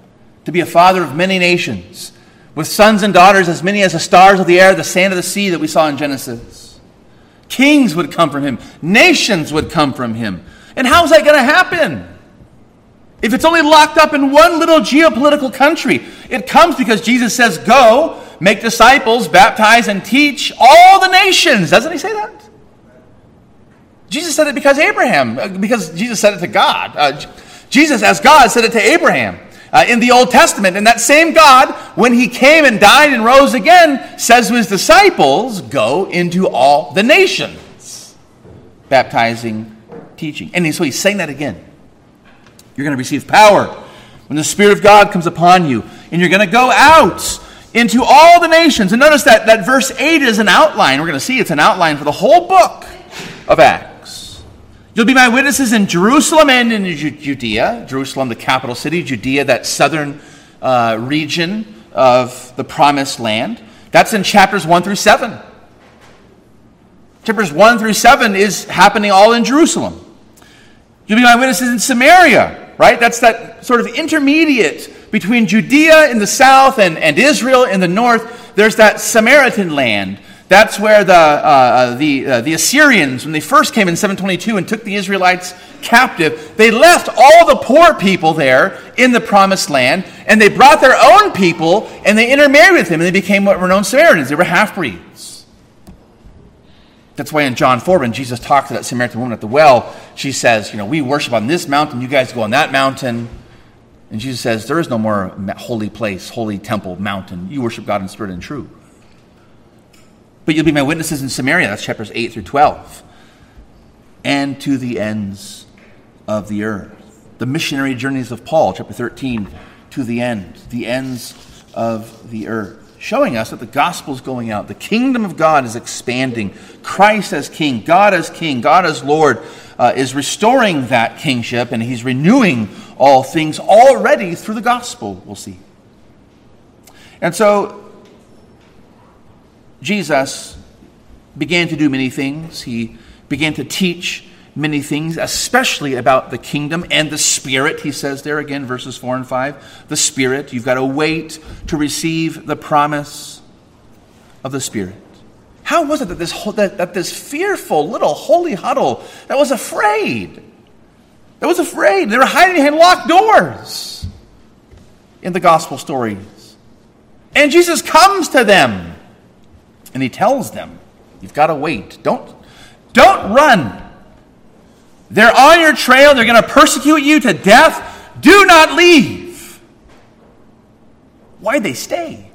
to 0.45 0.53
be 0.53 0.61
a 0.61 0.67
father 0.67 1.03
of 1.03 1.17
many 1.17 1.39
nations, 1.39 2.13
with 2.55 2.67
sons 2.67 3.03
and 3.03 3.15
daughters 3.15 3.49
as 3.49 3.63
many 3.63 3.83
as 3.83 3.93
the 3.93 4.01
stars 4.01 4.39
of 4.39 4.47
the 4.47 4.61
air, 4.61 4.75
the 4.75 4.85
sand 4.85 5.15
of 5.15 5.17
the 5.17 5.23
sea 5.23 5.49
that 5.49 5.61
we 5.61 5.67
saw 5.67 5.89
in 5.89 5.97
Genesis. 5.97 6.79
Kings 7.49 7.97
would 7.97 8.13
come 8.13 8.29
from 8.29 8.43
him, 8.43 8.59
nations 8.83 9.51
would 9.51 9.71
come 9.71 9.95
from 9.95 10.13
him. 10.13 10.45
And 10.77 10.87
how's 10.87 11.11
that 11.11 11.25
going 11.25 11.37
to 11.37 11.43
happen? 11.43 12.09
If 13.23 13.33
it's 13.33 13.45
only 13.45 13.63
locked 13.63 13.97
up 13.97 14.13
in 14.13 14.31
one 14.33 14.59
little 14.59 14.81
geopolitical 14.81 15.53
country, 15.53 16.05
it 16.29 16.47
comes 16.47 16.77
because 16.77 17.01
Jesus 17.01 17.35
says, 17.35 17.59
Go, 17.59 18.23
make 18.41 18.61
disciples, 18.61 19.29
baptize, 19.29 19.89
and 19.89 20.05
teach 20.05 20.53
all 20.61 21.01
the 21.01 21.09
nations. 21.09 21.71
Doesn't 21.71 21.91
he 21.91 21.99
say 21.99 22.13
that? 22.13 22.51
Jesus 24.11 24.37
said 24.37 24.47
it 24.47 24.55
because 24.55 24.79
Abraham, 24.79 25.39
uh, 25.39 25.49
because 25.49 25.95
Jesus 25.95 26.21
said 26.21 26.35
it 26.35 26.41
to 26.41 26.47
God. 26.47 26.93
Uh, 26.97 27.33
Jesus, 27.71 28.03
as 28.03 28.21
God, 28.21 28.49
said 28.49 28.65
it 28.65 28.73
to 28.73 28.81
Abraham. 28.81 29.39
Uh, 29.73 29.85
in 29.89 29.99
the 29.99 30.13
Old 30.13 30.31
Testament. 30.31 30.77
And 30.77 30.87
that 30.87 31.01
same 31.01 31.33
God, 31.33 31.75
when 31.97 32.13
he 32.13 32.29
came 32.29 32.65
and 32.65 32.79
died 32.79 33.13
and 33.13 33.25
rose 33.25 33.55
again, 33.55 34.17
says 34.21 34.47
to 34.47 34.55
his 34.55 34.69
disciples, 34.69 35.63
Go 35.63 36.09
into 36.09 36.47
all 36.47 36.93
the 36.93 37.03
nations, 37.03 38.15
baptizing, 38.89 39.74
teaching. 40.33 40.51
And 40.55 40.75
so 40.75 40.85
he's 40.85 40.99
saying 40.99 41.19
that 41.19 41.29
again. 41.29 41.63
You're 42.77 42.85
going 42.85 42.97
to 42.97 42.99
receive 42.99 43.27
power 43.27 43.67
when 44.29 44.37
the 44.37 44.45
Spirit 44.45 44.73
of 44.73 44.83
God 44.83 45.13
comes 45.13 45.27
upon 45.27 45.69
you, 45.69 45.85
and 46.11 46.19
you're 46.19 46.31
going 46.31 46.41
to 46.41 46.51
go 46.51 46.71
out 46.71 47.41
into 47.75 48.03
all 48.03 48.41
the 48.41 48.47
nations. 48.47 48.93
And 48.93 49.01
notice 49.01 49.25
that, 49.25 49.47
that 49.47 49.67
verse 49.67 49.91
8 49.91 50.23
is 50.23 50.39
an 50.39 50.49
outline. 50.49 50.99
We're 51.01 51.09
going 51.09 51.19
to 51.19 51.25
see 51.25 51.39
it's 51.39 51.51
an 51.51 51.61
outline 51.61 51.99
for 51.99 52.05
the 52.05 52.13
whole 52.13 52.49
book 52.49 52.87
of 53.47 53.61
Acts. 53.61 54.43
You'll 54.95 55.05
be 55.05 55.13
my 55.13 55.29
witnesses 55.29 55.75
in 55.75 55.87
Jerusalem 55.87 56.49
and 56.49 56.73
in 56.73 56.97
Judea. 56.97 57.85
Jerusalem, 57.87 58.31
the 58.31 58.37
capital 58.37 58.75
city, 58.75 59.03
Judea, 59.03 59.45
that 59.45 59.67
southern 59.67 60.21
uh, 60.63 60.97
region 61.01 61.83
of 61.93 62.55
the 62.57 62.65
promised 62.65 63.21
land. 63.21 63.61
That's 63.91 64.15
in 64.15 64.23
chapters 64.23 64.67
1 64.67 64.83
through 64.85 64.97
7. 64.97 65.39
Chapters 67.25 67.53
1 67.53 67.79
through 67.79 67.93
7 67.93 68.35
is 68.35 68.65
happening 68.65 69.11
all 69.11 69.35
in 69.35 69.45
Jerusalem. 69.45 70.04
You'll 71.07 71.19
be 71.19 71.25
my 71.25 71.37
witnesses 71.37 71.69
in 71.69 71.79
Samaria, 71.79 72.75
right? 72.79 72.99
That's 72.99 73.21
that 73.21 73.65
sort 73.65 73.81
of 73.81 73.87
intermediate 73.89 75.11
between 75.11 75.47
Judea 75.47 76.11
in 76.11 76.19
the 76.19 76.27
south 76.27 76.79
and, 76.79 76.99
and 76.99 77.19
Israel 77.19 77.65
in 77.65 77.81
the 77.81 77.89
north. 77.89 78.55
There's 78.55 78.77
that 78.77 79.01
Samaritan 79.01 79.75
land 79.75 80.19
that's 80.49 80.79
where 80.79 81.05
the, 81.05 81.15
uh, 81.15 81.17
uh, 81.17 81.95
the, 81.97 82.27
uh, 82.27 82.41
the 82.43 82.53
Assyrians, 82.53 83.25
when 83.25 83.33
they 83.33 83.41
first 83.41 83.73
came 83.73 83.89
in 83.89 83.97
722 83.97 84.59
and 84.59 84.69
took 84.69 84.85
the 84.85 84.95
Israelites 84.95 85.55
captive, 85.81 86.53
they 86.57 86.71
left 86.71 87.09
all 87.09 87.47
the 87.47 87.57
poor 87.57 87.95
people 87.95 88.35
there 88.35 88.79
in 88.99 89.13
the 89.13 89.21
promised 89.21 89.71
land, 89.71 90.05
and 90.27 90.41
they 90.41 90.51
brought 90.51 90.83
their 90.83 90.97
own 90.97 91.33
people, 91.33 91.89
and 92.05 92.17
they 92.17 92.31
intermarried 92.31 92.79
with 92.79 92.89
them, 92.91 93.01
and 93.01 93.07
they 93.07 93.21
became 93.21 93.47
what 93.47 93.59
were 93.59 93.69
known 93.69 93.85
Samaritans. 93.85 94.29
They 94.29 94.35
were 94.35 94.45
half 94.45 94.75
breeds. 94.75 95.14
That's 97.17 97.33
why 97.33 97.43
in 97.43 97.55
John 97.55 97.79
4, 97.79 98.01
when 98.01 98.13
Jesus 98.13 98.41
talks 98.41 98.69
to 98.69 98.75
that 98.75 98.85
Samaritan 98.85 99.21
woman 99.21 99.33
at 99.33 99.41
the 99.41 99.47
well, 99.47 99.95
she 100.17 100.33
says, 100.33 100.73
You 100.73 100.79
know, 100.79 100.87
we 100.87 101.01
worship 101.01 101.33
on 101.33 101.47
this 101.47 101.69
mountain, 101.69 102.01
you 102.01 102.09
guys 102.09 102.33
go 102.33 102.43
on 102.43 102.51
that 102.51 102.73
mountain. 102.73 103.29
And 104.11 104.21
Jesus 104.21 104.41
says, 104.41 104.67
There 104.67 104.81
is 104.81 104.89
no 104.89 104.99
more 104.99 105.29
holy 105.57 105.91
place, 105.91 106.29
holy 106.31 106.59
temple, 106.59 107.01
mountain. 107.01 107.51
You 107.51 107.63
worship 107.63 107.87
God 107.87 108.03
in 108.03 108.09
spirit 108.09 108.33
and 108.33 108.43
truth. 108.43 108.69
But 110.45 110.55
you'll 110.55 110.65
be 110.65 110.73
my 110.73 110.83
witnesses 110.83 111.23
in 111.23 111.29
Samaria. 111.29 111.69
That's 111.69 111.85
chapters 111.85 112.11
8 112.15 112.33
through 112.33 112.43
12. 112.43 113.03
And 114.25 114.61
to 114.63 114.77
the 114.77 115.01
ends 115.01 115.67
of 116.27 116.49
the 116.49 116.65
earth. 116.65 116.91
The 117.39 117.47
missionary 117.47 117.95
journeys 117.95 118.31
of 118.33 118.45
Paul, 118.45 118.73
chapter 118.73 118.93
13, 118.93 119.49
to 119.91 120.05
the 120.05 120.21
end, 120.21 120.57
the 120.71 120.87
ends 120.87 121.35
of 121.75 122.31
the 122.31 122.49
earth. 122.49 122.84
Showing 123.05 123.37
us 123.37 123.51
that 123.51 123.61
the 123.61 123.67
gospel 123.67 124.15
is 124.15 124.23
going 124.23 124.51
out. 124.51 124.67
The 124.67 124.73
kingdom 124.73 125.27
of 125.27 125.37
God 125.37 125.67
is 125.67 125.77
expanding. 125.77 126.55
Christ 126.83 127.35
as 127.35 127.51
king, 127.51 127.83
God 127.83 128.15
as 128.15 128.31
king, 128.31 128.63
God 128.63 128.87
as 128.87 129.05
Lord 129.05 129.43
uh, 129.79 129.93
is 129.95 130.15
restoring 130.15 130.87
that 130.87 131.19
kingship, 131.19 131.71
and 131.71 131.83
he's 131.83 132.03
renewing 132.03 132.67
all 132.97 133.23
things 133.23 133.61
already 133.61 134.35
through 134.35 134.55
the 134.55 134.63
gospel, 134.63 135.23
we'll 135.27 135.35
see. 135.35 135.59
And 137.21 137.35
so 137.35 137.93
Jesus 139.83 140.57
began 141.37 141.69
to 141.69 141.77
do 141.77 141.91
many 141.91 142.09
things. 142.09 142.63
He 142.63 142.97
began 143.29 143.53
to 143.53 143.65
teach 143.65 144.25
many 144.55 144.83
things, 144.83 145.17
especially 145.17 145.95
about 145.95 146.31
the 146.31 146.39
kingdom 146.39 146.85
and 146.91 147.11
the 147.11 147.19
Spirit. 147.19 147.81
He 147.81 147.93
says 147.93 148.23
there 148.23 148.39
again, 148.39 148.67
verses 148.67 148.97
4 148.97 149.17
and 149.17 149.27
5. 149.27 149.89
The 149.89 149.97
Spirit. 149.97 150.53
You've 150.53 150.65
got 150.65 150.75
to 150.75 150.85
wait 150.85 151.39
to 151.69 151.77
receive 151.77 152.47
the 152.47 152.57
promise 152.57 153.43
of 154.43 154.53
the 154.53 154.61
Spirit. 154.61 154.95
How 155.63 155.85
was 155.85 156.03
it 156.03 156.09
that 156.09 156.19
this, 156.19 156.33
that, 156.55 156.79
that 156.79 156.95
this 156.95 157.13
fearful 157.13 157.89
little 157.89 158.15
holy 158.15 158.55
huddle 158.55 159.03
that 159.29 159.39
was 159.39 159.51
afraid, 159.51 160.43
that 161.41 161.47
was 161.47 161.59
afraid, 161.59 162.11
they 162.11 162.19
were 162.19 162.25
hiding 162.25 162.57
behind 162.57 162.77
locked 162.77 163.09
doors? 163.09 164.07
in 165.25 165.33
the 165.33 165.41
gospel 165.41 165.79
stories. 165.79 166.57
And 167.35 167.51
Jesus 167.51 167.83
comes 167.83 168.29
to 168.29 168.45
them 168.45 168.95
and 169.93 170.03
he 170.03 170.09
tells 170.09 170.53
them, 170.53 170.79
You've 171.21 171.35
got 171.35 171.47
to 171.47 171.55
wait. 171.55 171.99
Don't, 172.03 172.33
don't 172.93 173.33
run. 173.33 173.84
They're 175.15 175.35
on 175.35 175.61
your 175.61 175.77
trail. 175.77 176.13
They're 176.13 176.25
going 176.25 176.43
to 176.43 176.49
persecute 176.49 177.03
you 177.05 177.21
to 177.21 177.33
death. 177.33 178.11
Do 178.21 178.45
not 178.47 178.73
leave. 178.73 179.61
Why'd 181.39 181.63
they 181.63 181.75
stay? 181.75 182.33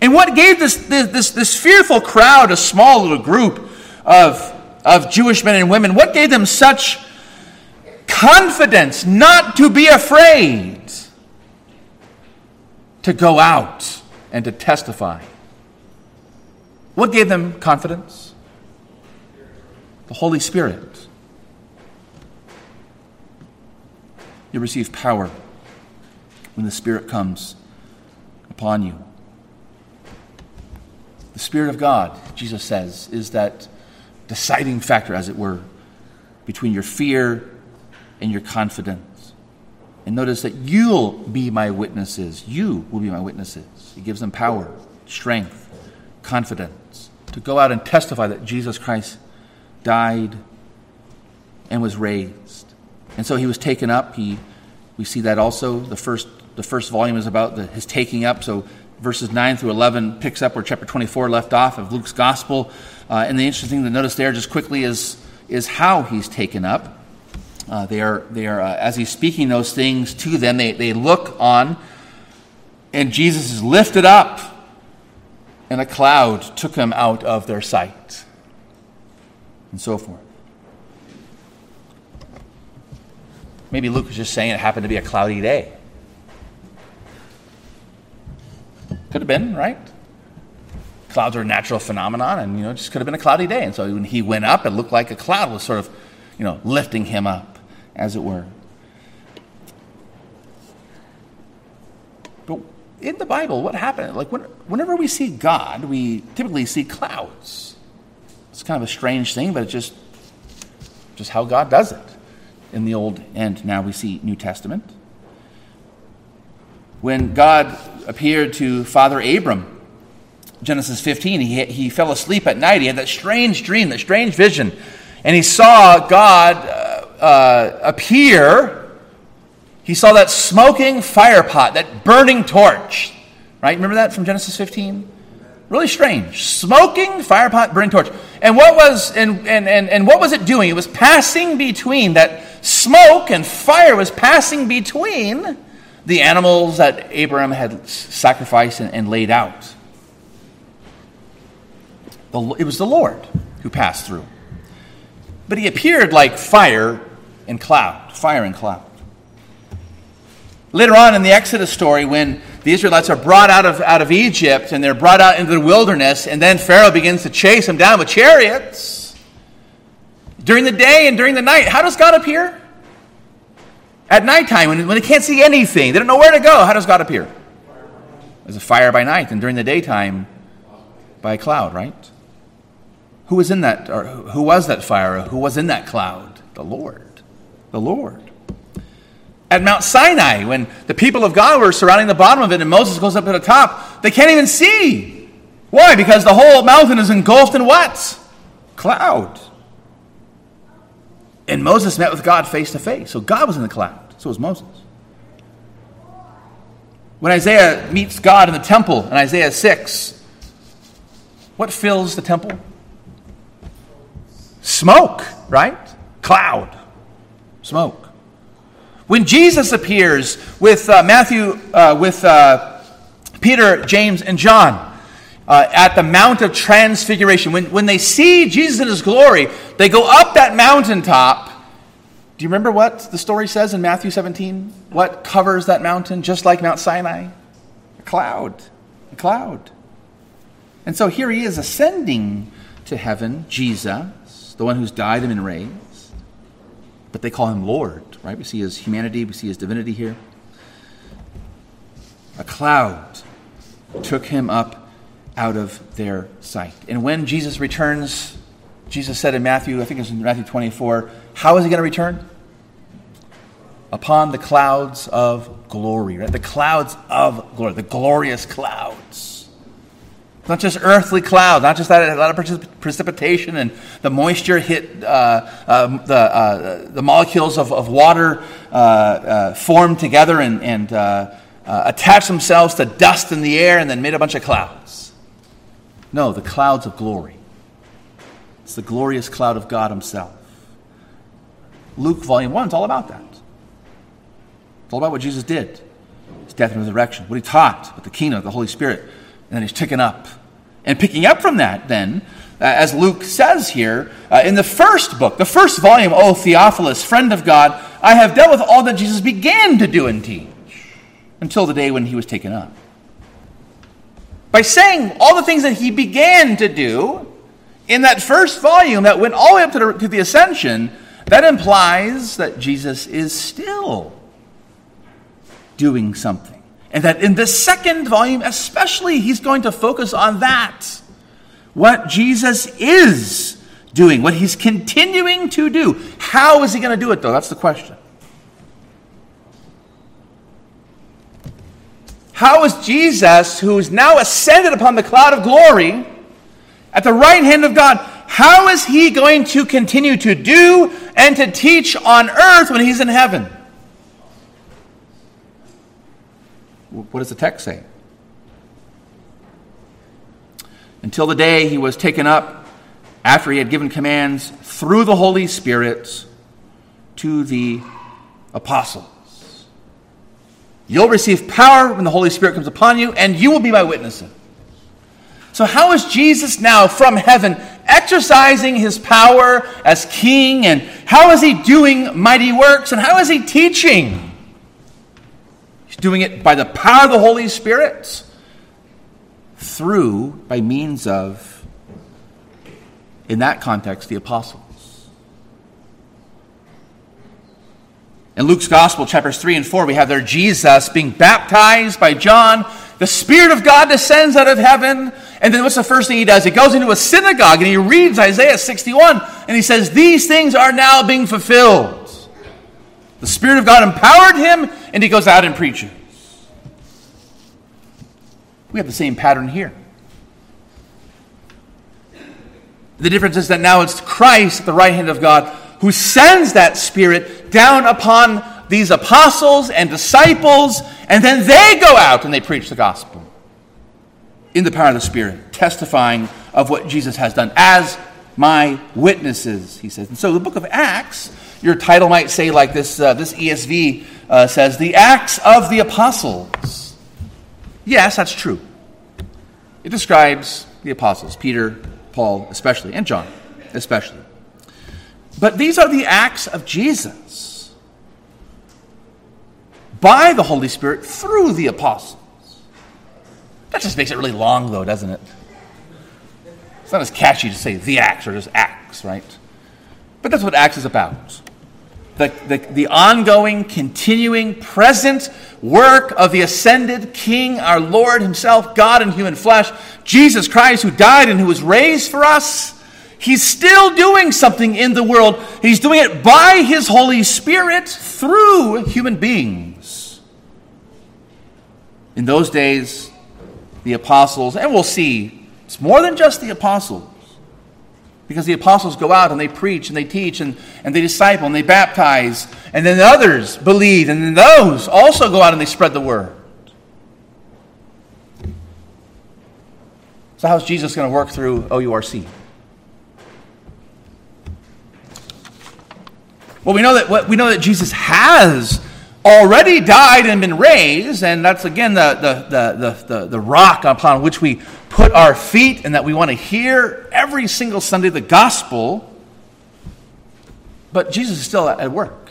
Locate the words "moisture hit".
274.10-275.04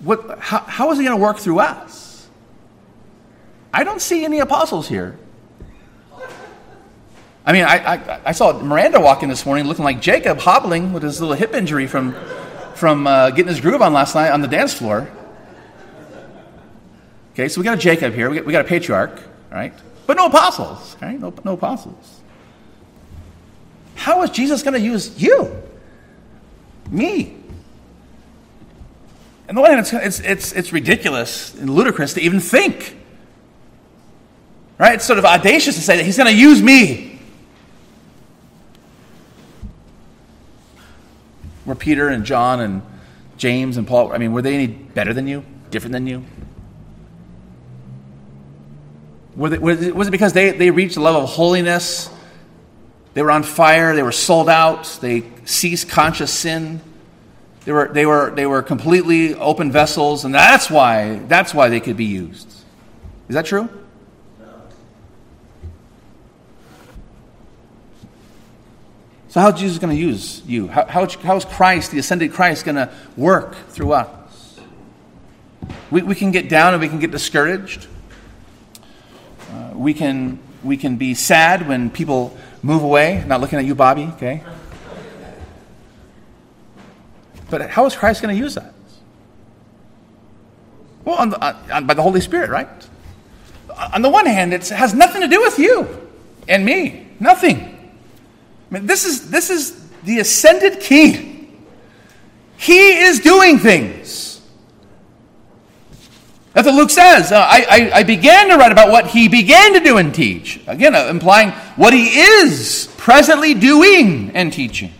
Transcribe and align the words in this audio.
What, 0.00 0.38
how, 0.38 0.58
how 0.60 0.90
is 0.92 0.98
he 0.98 1.04
going 1.04 1.16
to 1.16 1.22
work 1.22 1.38
through 1.38 1.60
us? 1.60 2.28
I 3.72 3.82
don't 3.82 4.00
see 4.00 4.24
any 4.24 4.38
apostles 4.38 4.86
here. 4.86 5.18
I 7.46 7.52
mean, 7.52 7.64
I, 7.64 7.94
I, 7.94 8.20
I 8.26 8.32
saw 8.32 8.52
Miranda 8.52 9.00
walking 9.00 9.28
this 9.28 9.44
morning 9.44 9.66
looking 9.66 9.84
like 9.84 10.00
Jacob, 10.00 10.38
hobbling 10.38 10.92
with 10.92 11.02
his 11.02 11.20
little 11.20 11.34
hip 11.34 11.54
injury 11.54 11.86
from 11.86 12.14
from 12.74 13.06
uh, 13.06 13.30
getting 13.30 13.48
his 13.48 13.60
groove 13.60 13.82
on 13.82 13.92
last 13.92 14.14
night 14.14 14.30
on 14.30 14.40
the 14.40 14.48
dance 14.48 14.74
floor. 14.74 15.08
Okay, 17.32 17.48
so 17.48 17.60
we 17.60 17.64
got 17.64 17.78
a 17.78 17.80
Jacob 17.80 18.14
here, 18.14 18.30
we 18.30 18.36
got, 18.36 18.46
we 18.46 18.52
got 18.52 18.64
a 18.64 18.68
patriarch, 18.68 19.20
right? 19.50 19.74
But 20.06 20.16
no 20.16 20.26
apostles, 20.26 20.96
right? 21.00 21.18
No, 21.18 21.34
no 21.44 21.54
apostles. 21.54 22.20
How 23.94 24.22
is 24.22 24.30
Jesus 24.30 24.62
going 24.62 24.74
to 24.74 24.80
use 24.80 25.20
you? 25.20 25.62
Me? 26.90 27.36
And 29.48 29.56
the 29.56 29.60
one 29.60 29.70
hand, 29.70 29.80
it's, 29.80 29.92
it's, 29.92 30.20
it's, 30.20 30.52
it's 30.52 30.72
ridiculous 30.72 31.54
and 31.54 31.70
ludicrous 31.70 32.14
to 32.14 32.20
even 32.20 32.40
think. 32.40 32.96
Right? 34.78 34.94
It's 34.94 35.04
sort 35.04 35.18
of 35.18 35.24
audacious 35.24 35.76
to 35.76 35.80
say 35.80 35.96
that 35.96 36.04
he's 36.04 36.16
going 36.16 36.30
to 36.30 36.36
use 36.36 36.62
me. 36.62 37.13
Were 41.66 41.74
Peter 41.74 42.08
and 42.08 42.24
John 42.24 42.60
and 42.60 42.82
James 43.36 43.76
and 43.76 43.86
Paul, 43.86 44.12
I 44.12 44.18
mean, 44.18 44.32
were 44.32 44.42
they 44.42 44.54
any 44.54 44.66
better 44.66 45.12
than 45.12 45.26
you? 45.26 45.44
Different 45.70 45.92
than 45.92 46.06
you? 46.06 46.24
Was 49.36 49.52
it 49.52 50.10
because 50.10 50.32
they, 50.32 50.52
they 50.52 50.70
reached 50.70 50.96
a 50.96 51.00
level 51.00 51.22
of 51.22 51.28
holiness? 51.28 52.08
They 53.14 53.22
were 53.22 53.30
on 53.30 53.42
fire, 53.42 53.94
they 53.94 54.02
were 54.02 54.12
sold 54.12 54.48
out, 54.48 54.98
they 55.00 55.24
ceased 55.44 55.88
conscious 55.88 56.32
sin. 56.32 56.80
They 57.64 57.72
were, 57.72 57.88
they 57.88 58.06
were, 58.06 58.30
they 58.30 58.46
were 58.46 58.62
completely 58.62 59.34
open 59.34 59.72
vessels, 59.72 60.24
and 60.24 60.34
that's 60.34 60.70
why, 60.70 61.20
that's 61.28 61.54
why 61.54 61.68
they 61.68 61.80
could 61.80 61.96
be 61.96 62.04
used. 62.04 62.48
Is 63.28 63.34
that 63.34 63.46
true? 63.46 63.68
So, 69.34 69.40
how 69.40 69.48
is 69.48 69.58
Jesus 69.58 69.78
going 69.78 69.92
to 69.92 70.00
use 70.00 70.42
you? 70.46 70.68
How, 70.68 70.86
how, 70.86 71.08
how 71.08 71.34
is 71.34 71.44
Christ, 71.44 71.90
the 71.90 71.98
ascended 71.98 72.32
Christ, 72.32 72.64
going 72.64 72.76
to 72.76 72.88
work 73.16 73.56
through 73.70 73.90
us? 73.90 74.60
We, 75.90 76.02
we 76.02 76.14
can 76.14 76.30
get 76.30 76.48
down 76.48 76.72
and 76.72 76.80
we 76.80 76.88
can 76.88 77.00
get 77.00 77.10
discouraged. 77.10 77.88
Uh, 79.50 79.72
we, 79.74 79.92
can, 79.92 80.38
we 80.62 80.76
can 80.76 80.98
be 80.98 81.14
sad 81.14 81.66
when 81.66 81.90
people 81.90 82.36
move 82.62 82.84
away. 82.84 83.24
not 83.26 83.40
looking 83.40 83.58
at 83.58 83.64
you, 83.64 83.74
Bobby, 83.74 84.04
okay? 84.14 84.44
But 87.50 87.70
how 87.70 87.86
is 87.86 87.96
Christ 87.96 88.22
going 88.22 88.36
to 88.36 88.40
use 88.40 88.56
us? 88.56 88.72
Well, 91.04 91.16
on 91.16 91.30
the, 91.30 91.74
on, 91.74 91.88
by 91.88 91.94
the 91.94 92.02
Holy 92.02 92.20
Spirit, 92.20 92.50
right? 92.50 92.68
On 93.94 94.00
the 94.00 94.10
one 94.10 94.26
hand, 94.26 94.54
it 94.54 94.68
has 94.68 94.94
nothing 94.94 95.22
to 95.22 95.26
do 95.26 95.40
with 95.40 95.58
you 95.58 96.08
and 96.46 96.64
me. 96.64 97.08
Nothing. 97.18 97.73
I 98.70 98.74
mean, 98.74 98.86
this 98.86 99.04
is, 99.04 99.30
this 99.30 99.50
is 99.50 99.88
the 100.02 100.20
ascended 100.20 100.80
king. 100.80 101.66
He 102.56 102.98
is 102.98 103.20
doing 103.20 103.58
things. 103.58 104.40
That's 106.54 106.66
what 106.66 106.76
Luke 106.76 106.90
says. 106.90 107.32
Uh, 107.32 107.36
I, 107.36 107.66
I, 107.68 107.98
I, 107.98 108.02
began 108.04 108.48
to 108.48 108.56
write 108.56 108.70
about 108.70 108.88
what 108.88 109.08
he 109.08 109.28
began 109.28 109.72
to 109.72 109.80
do 109.80 109.98
and 109.98 110.14
teach. 110.14 110.60
Again, 110.68 110.94
uh, 110.94 111.06
implying 111.06 111.50
what 111.74 111.92
he 111.92 112.06
is 112.06 112.94
presently 112.96 113.54
doing 113.54 114.30
and 114.36 114.52
teaching. 114.52 114.92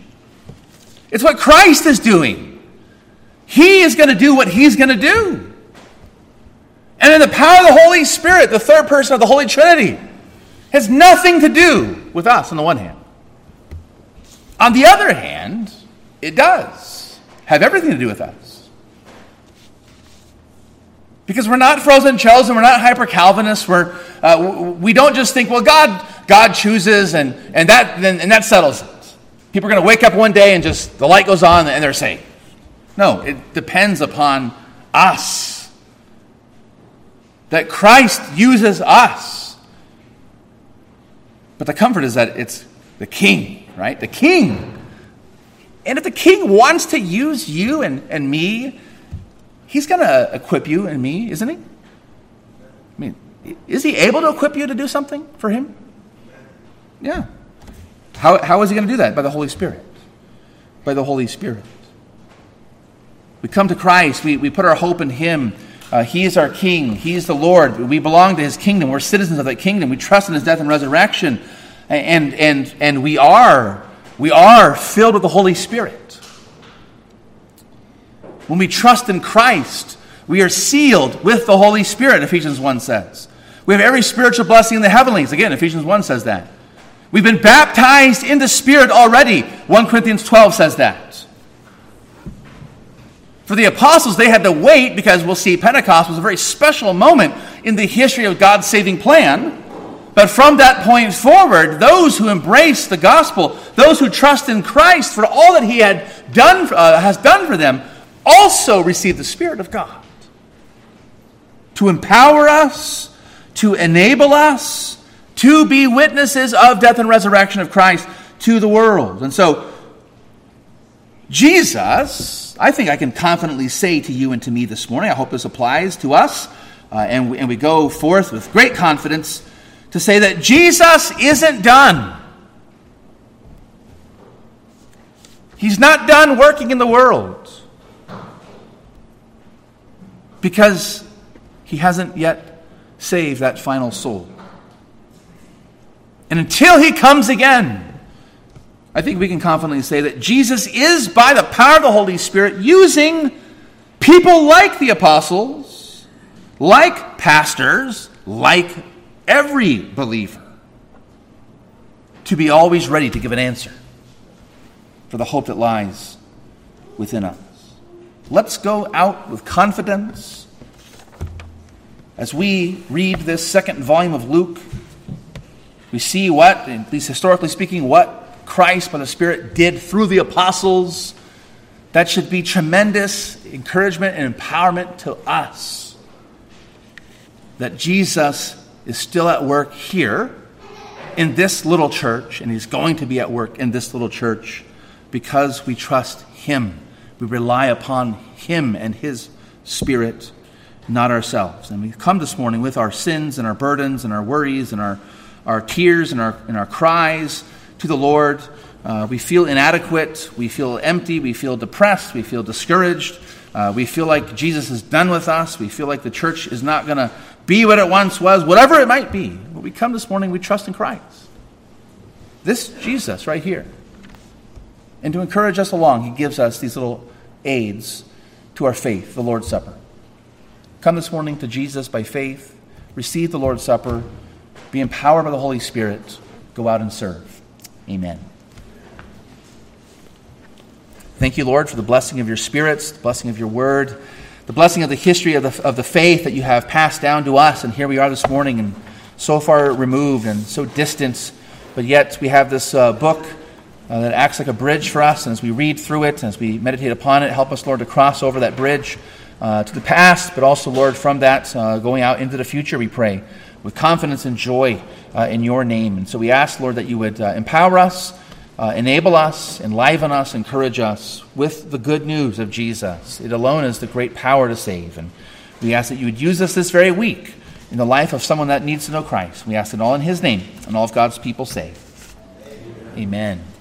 It's 1.11 1.23
what 1.23 1.37
Christ 1.37 1.85
is 1.85 1.99
doing. 1.99 2.61
He 3.45 3.81
is 3.81 3.95
going 3.95 4.09
to 4.09 4.15
do 4.15 4.35
what 4.35 4.49
he's 4.49 4.75
going 4.75 4.89
to 4.89 4.97
do. 4.97 5.53
And 6.99 7.13
in 7.13 7.21
the 7.21 7.33
power 7.33 7.59
of 7.59 7.73
the 7.73 7.81
Holy 7.81 8.03
Spirit, 8.03 8.49
the 8.49 8.59
third 8.59 8.87
person 8.87 9.13
of 9.13 9.21
the 9.21 9.25
Holy 9.25 9.45
Trinity, 9.45 9.97
has 10.71 10.89
nothing 10.89 11.39
to 11.39 11.47
do 11.47 12.11
with 12.13 12.27
us 12.27 12.51
on 12.51 12.57
the 12.57 12.63
one 12.63 12.77
hand. 12.77 12.97
On 14.65 14.73
the 14.73 14.85
other 14.85 15.13
hand, 15.13 15.71
it 16.23 16.33
does 16.33 17.19
have 17.45 17.61
everything 17.61 17.91
to 17.91 17.99
do 17.99 18.07
with 18.07 18.19
us. 18.19 18.67
Because 21.27 21.47
we're 21.47 21.55
not 21.55 21.83
frozen 21.83 22.17
chosen, 22.17 22.55
we're 22.55 22.63
not 22.63 22.81
hyper 22.81 23.05
Calvinists, 23.05 23.67
we're, 23.67 23.95
uh, 24.23 24.75
we 24.81 24.91
don't 24.91 25.15
just 25.15 25.35
think, 25.35 25.51
well, 25.51 25.61
God, 25.61 26.03
God 26.25 26.53
chooses 26.53 27.13
and, 27.13 27.35
and, 27.53 27.69
that, 27.69 28.03
and, 28.03 28.19
and 28.19 28.31
that 28.31 28.43
settles 28.43 28.81
it. 28.81 29.15
People 29.53 29.69
are 29.69 29.73
going 29.73 29.83
to 29.83 29.87
wake 29.87 30.01
up 30.01 30.15
one 30.15 30.31
day 30.31 30.55
and 30.55 30.63
just 30.63 30.97
the 30.97 31.07
light 31.07 31.27
goes 31.27 31.43
on 31.43 31.67
and 31.67 31.83
they're 31.83 31.93
saved. 31.93 32.23
No, 32.97 33.21
it 33.21 33.53
depends 33.53 34.01
upon 34.01 34.51
us. 34.95 35.71
That 37.51 37.69
Christ 37.69 38.19
uses 38.35 38.81
us. 38.81 39.57
But 41.59 41.67
the 41.67 41.73
comfort 41.75 42.03
is 42.03 42.15
that 42.15 42.29
it's 42.29 42.65
the 42.97 43.05
King 43.05 43.64
right? 43.75 43.99
The 43.99 44.07
king. 44.07 44.81
And 45.85 45.97
if 45.97 46.03
the 46.03 46.11
king 46.11 46.49
wants 46.49 46.87
to 46.87 46.99
use 46.99 47.49
you 47.49 47.83
and, 47.83 48.01
and 48.09 48.29
me, 48.29 48.79
he's 49.67 49.87
going 49.87 50.01
to 50.01 50.29
equip 50.33 50.67
you 50.67 50.87
and 50.87 51.01
me, 51.01 51.29
isn't 51.29 51.47
he? 51.47 51.55
I 51.55 51.59
mean, 52.97 53.15
is 53.67 53.83
he 53.83 53.95
able 53.97 54.21
to 54.21 54.29
equip 54.29 54.55
you 54.55 54.65
to 54.67 54.73
do 54.73 54.87
something 54.87 55.27
for 55.37 55.49
him? 55.49 55.75
Yeah. 57.01 57.25
How, 58.15 58.41
how 58.41 58.61
is 58.61 58.69
he 58.69 58.75
going 58.75 58.87
to 58.87 58.93
do 58.93 58.97
that? 58.97 59.15
By 59.15 59.21
the 59.21 59.29
Holy 59.29 59.49
Spirit. 59.49 59.83
By 60.83 60.93
the 60.93 61.03
Holy 61.03 61.27
Spirit. 61.27 61.63
We 63.41 63.49
come 63.49 63.67
to 63.67 63.75
Christ, 63.75 64.23
we, 64.23 64.37
we 64.37 64.49
put 64.49 64.65
our 64.65 64.75
hope 64.75 65.01
in 65.01 65.11
him. 65.11 65.53
Uh, 65.91 66.03
he 66.03 66.23
is 66.23 66.35
our 66.35 66.49
King, 66.49 66.95
He 66.95 67.13
is 67.13 67.27
the 67.27 67.35
Lord. 67.35 67.79
We 67.79 67.99
belong 67.99 68.37
to 68.37 68.41
His 68.41 68.57
kingdom, 68.57 68.89
we're 68.89 68.99
citizens 68.99 69.37
of 69.37 69.45
that 69.45 69.57
kingdom. 69.57 69.91
We 69.91 69.97
trust 69.97 70.27
in 70.27 70.33
His 70.33 70.43
death 70.43 70.59
and 70.59 70.67
resurrection. 70.67 71.39
And, 71.89 72.33
and, 72.33 72.75
and 72.79 73.03
we 73.03 73.17
are, 73.17 73.85
we 74.17 74.31
are 74.31 74.75
filled 74.75 75.13
with 75.13 75.21
the 75.21 75.29
Holy 75.29 75.53
Spirit. 75.53 76.19
When 78.47 78.59
we 78.59 78.67
trust 78.67 79.09
in 79.09 79.21
Christ, 79.21 79.97
we 80.27 80.41
are 80.41 80.49
sealed 80.49 81.23
with 81.23 81.45
the 81.45 81.57
Holy 81.57 81.83
Spirit, 81.83 82.23
Ephesians 82.23 82.59
1 82.59 82.79
says. 82.79 83.27
We 83.65 83.73
have 83.73 83.81
every 83.81 84.01
spiritual 84.01 84.45
blessing 84.45 84.77
in 84.77 84.81
the 84.81 84.89
heavenlies. 84.89 85.31
Again, 85.31 85.51
Ephesians 85.51 85.83
1 85.83 86.03
says 86.03 86.23
that. 86.25 86.51
We've 87.11 87.23
been 87.23 87.41
baptized 87.41 88.23
in 88.23 88.39
the 88.39 88.47
Spirit 88.47 88.91
already. 88.91 89.41
1 89.41 89.87
Corinthians 89.87 90.23
12 90.23 90.53
says 90.53 90.75
that. 90.77 91.25
For 93.45 93.55
the 93.55 93.65
apostles, 93.65 94.17
they 94.17 94.29
had 94.29 94.43
to 94.43 94.51
wait 94.51 94.95
because 94.95 95.23
we'll 95.23 95.35
see 95.35 95.55
Pentecost 95.55 96.09
was 96.09 96.17
a 96.17 96.21
very 96.21 96.37
special 96.37 96.93
moment 96.93 97.35
in 97.63 97.75
the 97.75 97.85
history 97.85 98.25
of 98.25 98.39
God's 98.39 98.65
saving 98.65 98.97
plan. 98.97 99.63
But 100.15 100.29
from 100.29 100.57
that 100.57 100.85
point 100.85 101.13
forward, 101.13 101.79
those 101.79 102.17
who 102.17 102.29
embrace 102.29 102.87
the 102.87 102.97
gospel, 102.97 103.59
those 103.75 103.99
who 103.99 104.09
trust 104.09 104.47
in 104.47 104.63
Christ 104.63 105.13
for 105.13 105.25
all 105.25 105.53
that 105.53 105.63
He 105.63 105.79
had 105.79 106.09
done, 106.31 106.73
uh, 106.73 106.99
has 106.99 107.17
done 107.17 107.45
for 107.45 107.57
them, 107.57 107.81
also 108.25 108.81
receive 108.81 109.17
the 109.17 109.25
Spirit 109.25 109.59
of 109.59 109.69
God 109.69 110.03
to 111.75 111.89
empower 111.89 112.47
us, 112.47 113.13
to 113.55 113.73
enable 113.73 114.33
us 114.33 115.03
to 115.35 115.67
be 115.67 115.85
witnesses 115.85 116.53
of 116.53 116.79
death 116.79 116.97
and 116.97 117.09
resurrection 117.09 117.59
of 117.59 117.69
Christ 117.69 118.07
to 118.39 118.61
the 118.61 118.69
world. 118.69 119.21
And 119.21 119.33
so, 119.33 119.69
Jesus, 121.29 122.57
I 122.57 122.71
think 122.71 122.89
I 122.89 122.95
can 122.95 123.11
confidently 123.11 123.67
say 123.67 123.99
to 123.99 124.13
you 124.13 124.31
and 124.31 124.41
to 124.43 124.51
me 124.51 124.63
this 124.63 124.89
morning, 124.89 125.11
I 125.11 125.13
hope 125.13 125.29
this 125.29 125.43
applies 125.43 125.97
to 125.97 126.13
us, 126.13 126.47
uh, 126.89 126.99
and, 126.99 127.31
we, 127.31 127.37
and 127.37 127.49
we 127.49 127.57
go 127.57 127.89
forth 127.89 128.31
with 128.31 128.49
great 128.53 128.75
confidence 128.75 129.45
to 129.91 129.99
say 129.99 130.19
that 130.19 130.41
Jesus 130.41 131.11
isn't 131.19 131.61
done. 131.61 132.21
He's 135.57 135.79
not 135.79 136.07
done 136.07 136.37
working 136.37 136.71
in 136.71 136.77
the 136.77 136.87
world 136.87 137.49
because 140.41 141.03
he 141.63 141.77
hasn't 141.77 142.17
yet 142.17 142.63
saved 142.99 143.39
that 143.39 143.57
final 143.57 143.91
soul. 143.91 144.27
And 146.29 146.39
until 146.39 146.79
he 146.79 146.91
comes 146.91 147.29
again, 147.29 147.99
I 148.93 149.01
think 149.01 149.19
we 149.19 149.27
can 149.27 149.39
confidently 149.39 149.83
say 149.83 150.01
that 150.01 150.19
Jesus 150.19 150.67
is, 150.67 151.07
by 151.07 151.33
the 151.33 151.43
power 151.43 151.77
of 151.77 151.83
the 151.83 151.91
Holy 151.91 152.17
Spirit, 152.17 152.61
using 152.61 153.31
people 153.99 154.45
like 154.45 154.79
the 154.79 154.89
apostles, 154.89 156.05
like 156.59 157.17
pastors, 157.17 158.09
like 158.25 158.71
every 159.27 159.79
believer 159.79 160.41
to 162.25 162.35
be 162.35 162.49
always 162.49 162.87
ready 162.87 163.09
to 163.09 163.19
give 163.19 163.31
an 163.31 163.39
answer 163.39 163.71
for 165.09 165.17
the 165.17 165.25
hope 165.25 165.45
that 165.45 165.57
lies 165.57 166.17
within 166.97 167.23
us. 167.23 167.37
Let's 168.29 168.57
go 168.57 168.87
out 168.93 169.29
with 169.29 169.45
confidence 169.45 170.47
as 172.17 172.33
we 172.33 172.83
read 172.89 173.19
this 173.19 173.45
second 173.45 173.83
volume 173.83 174.13
of 174.13 174.29
Luke. 174.29 174.59
We 175.91 175.99
see 175.99 176.29
what, 176.29 176.57
at 176.69 176.91
least 176.91 177.07
historically 177.07 177.49
speaking, 177.49 177.87
what 177.87 178.23
Christ 178.45 178.91
by 178.91 178.97
the 178.97 179.05
Spirit 179.05 179.53
did 179.53 179.79
through 179.79 180.07
the 180.07 180.17
apostles. 180.19 181.13
That 181.91 182.09
should 182.09 182.29
be 182.29 182.41
tremendous 182.41 183.43
encouragement 183.45 184.17
and 184.17 184.35
empowerment 184.35 184.97
to 184.99 185.15
us. 185.27 185.95
That 187.59 187.77
Jesus 187.77 188.61
is 188.85 188.97
still 188.97 189.29
at 189.29 189.43
work 189.43 189.73
here 189.73 190.33
in 191.17 191.35
this 191.35 191.65
little 191.65 191.89
church, 191.89 192.41
and 192.41 192.51
he's 192.51 192.65
going 192.65 192.97
to 192.97 193.05
be 193.05 193.19
at 193.19 193.31
work 193.31 193.57
in 193.57 193.71
this 193.71 193.93
little 193.93 194.09
church 194.09 194.63
because 195.11 195.65
we 195.65 195.75
trust 195.75 196.21
him. 196.33 196.79
We 197.19 197.27
rely 197.27 197.67
upon 197.67 198.13
him 198.35 198.75
and 198.75 198.93
his 198.93 199.29
spirit, 199.63 200.31
not 200.87 201.11
ourselves. 201.11 201.71
And 201.71 201.81
we 201.81 201.91
come 201.91 202.19
this 202.19 202.37
morning 202.37 202.61
with 202.61 202.77
our 202.77 202.91
sins 202.91 203.37
and 203.39 203.47
our 203.47 203.53
burdens 203.53 204.03
and 204.03 204.13
our 204.13 204.21
worries 204.21 204.71
and 204.71 204.81
our, 204.81 204.99
our 205.45 205.61
tears 205.61 206.11
and 206.11 206.19
our, 206.19 206.37
and 206.47 206.57
our 206.57 206.65
cries 206.65 207.43
to 207.79 207.87
the 207.87 207.97
Lord. 207.97 208.41
Uh, 208.83 209.07
we 209.09 209.17
feel 209.17 209.45
inadequate. 209.45 210.29
We 210.37 210.47
feel 210.47 210.79
empty. 210.83 211.19
We 211.19 211.33
feel 211.33 211.57
depressed. 211.57 212.13
We 212.13 212.21
feel 212.21 212.43
discouraged. 212.43 213.17
Uh, 213.53 213.71
we 213.73 213.85
feel 213.85 214.05
like 214.05 214.35
Jesus 214.35 214.69
is 214.69 214.81
done 214.81 215.09
with 215.09 215.29
us. 215.29 215.57
We 215.57 215.69
feel 215.69 215.87
like 215.87 216.03
the 216.03 216.11
church 216.11 216.47
is 216.47 216.61
not 216.61 216.85
going 216.85 216.97
to 216.97 217.09
be 217.45 217.65
what 217.65 217.79
it 217.79 217.87
once 217.87 218.19
was, 218.19 218.43
whatever 218.43 218.79
it 218.79 218.87
might 218.87 219.11
be. 219.11 219.29
When 219.29 219.63
we 219.63 219.71
come 219.71 219.93
this 219.93 220.09
morning, 220.09 220.31
we 220.31 220.39
trust 220.39 220.67
in 220.67 220.73
Christ. 220.73 221.27
This 222.43 222.69
Jesus 222.81 223.27
right 223.27 223.43
here. 223.43 223.65
And 225.03 225.13
to 225.13 225.21
encourage 225.21 225.59
us 225.59 225.71
along, 225.71 226.03
he 226.03 226.11
gives 226.11 226.39
us 226.39 226.59
these 226.59 226.75
little 226.75 227.07
aids 227.43 228.05
to 228.55 228.65
our 228.65 228.73
faith, 228.73 229.15
the 229.15 229.23
Lord's 229.23 229.47
Supper. 229.47 229.77
Come 230.81 230.95
this 230.95 231.11
morning 231.11 231.37
to 231.39 231.47
Jesus 231.47 231.87
by 231.87 232.03
faith, 232.03 232.55
receive 232.95 233.31
the 233.31 233.39
Lord's 233.39 233.63
Supper, 233.63 234.03
be 234.71 234.79
empowered 234.79 235.25
by 235.25 235.31
the 235.31 235.39
Holy 235.39 235.59
Spirit, 235.59 236.19
go 236.53 236.67
out 236.67 236.81
and 236.81 236.91
serve. 236.91 237.41
Amen. 237.89 238.19
Thank 241.17 241.37
you, 241.37 241.45
Lord, 241.45 241.69
for 241.69 241.75
the 241.75 241.83
blessing 241.83 242.19
of 242.19 242.27
your 242.27 242.37
spirits, 242.37 242.91
the 242.91 242.99
blessing 242.99 243.29
of 243.29 243.39
your 243.39 243.47
word, 243.47 244.01
the 244.45 244.53
blessing 244.53 244.83
of 244.83 244.89
the 244.89 244.95
history 244.95 245.33
of 245.33 245.43
the, 245.43 245.63
of 245.63 245.75
the 245.75 245.83
faith 245.83 246.23
that 246.23 246.33
you 246.33 246.43
have 246.43 246.67
passed 246.67 247.01
down 247.01 247.25
to 247.25 247.37
us. 247.37 247.63
And 247.63 247.73
here 247.73 247.87
we 247.87 247.97
are 247.97 248.11
this 248.11 248.27
morning, 248.29 248.59
and 248.59 248.75
so 249.17 249.39
far 249.39 249.71
removed 249.71 250.27
and 250.27 250.41
so 250.41 250.65
distant, 250.65 251.31
but 251.73 251.83
yet 251.85 252.19
we 252.21 252.27
have 252.27 252.51
this 252.51 252.75
uh, 252.75 252.93
book 252.93 253.25
uh, 253.89 254.01
that 254.01 254.13
acts 254.13 254.37
like 254.37 254.47
a 254.47 254.53
bridge 254.53 254.89
for 254.89 255.01
us. 255.01 255.25
And 255.25 255.33
as 255.33 255.41
we 255.41 255.49
read 255.49 255.79
through 255.79 256.03
it, 256.03 256.21
and 256.21 256.25
as 256.25 256.39
we 256.39 256.59
meditate 256.59 256.91
upon 256.91 257.23
it, 257.23 257.31
help 257.31 257.51
us, 257.51 257.65
Lord, 257.65 257.79
to 257.79 257.87
cross 257.87 258.21
over 258.21 258.41
that 258.41 258.55
bridge 258.55 258.99
uh, 259.41 259.63
to 259.63 259.73
the 259.73 259.81
past, 259.81 260.35
but 260.35 260.43
also, 260.43 260.69
Lord, 260.69 260.95
from 260.95 261.19
that 261.19 261.55
uh, 261.55 261.79
going 261.79 262.03
out 262.03 262.21
into 262.21 262.37
the 262.37 262.45
future, 262.45 262.77
we 262.77 262.87
pray, 262.87 263.23
with 263.63 263.73
confidence 263.73 264.25
and 264.25 264.37
joy 264.37 264.79
uh, 265.15 265.27
in 265.27 265.43
your 265.43 265.65
name. 265.65 265.97
And 265.97 266.07
so 266.07 266.19
we 266.19 266.29
ask, 266.29 266.59
Lord, 266.59 266.75
that 266.75 266.85
you 266.85 266.99
would 266.99 267.19
uh, 267.19 267.33
empower 267.35 267.79
us 267.79 268.13
uh, 268.57 268.73
enable 268.75 269.15
us, 269.15 269.59
enliven 269.59 270.11
us, 270.11 270.33
encourage 270.33 270.79
us 270.79 271.23
with 271.35 271.71
the 271.71 271.77
good 271.77 272.05
news 272.05 272.39
of 272.39 272.49
Jesus. 272.49 273.19
It 273.19 273.31
alone 273.31 273.65
is 273.65 273.79
the 273.79 273.87
great 273.87 274.15
power 274.15 274.47
to 274.47 274.55
save. 274.55 274.97
And 274.97 275.11
we 275.61 275.73
ask 275.73 275.89
that 275.89 275.97
you 275.97 276.05
would 276.05 276.21
use 276.21 276.41
us 276.41 276.55
this 276.55 276.71
very 276.71 276.91
week 276.91 277.33
in 277.71 277.77
the 277.77 277.85
life 277.85 278.13
of 278.13 278.23
someone 278.23 278.47
that 278.47 278.63
needs 278.63 278.85
to 278.85 278.91
know 278.91 279.03
Christ. 279.03 279.45
We 279.45 279.55
ask 279.55 279.73
it 279.73 279.81
all 279.81 279.95
in 279.95 280.01
his 280.01 280.23
name, 280.23 280.43
and 280.67 280.77
all 280.77 280.83
of 280.83 280.93
God's 280.93 281.17
people 281.17 281.45
say, 281.45 281.73
Amen. 282.95 282.97
Amen. 282.97 283.54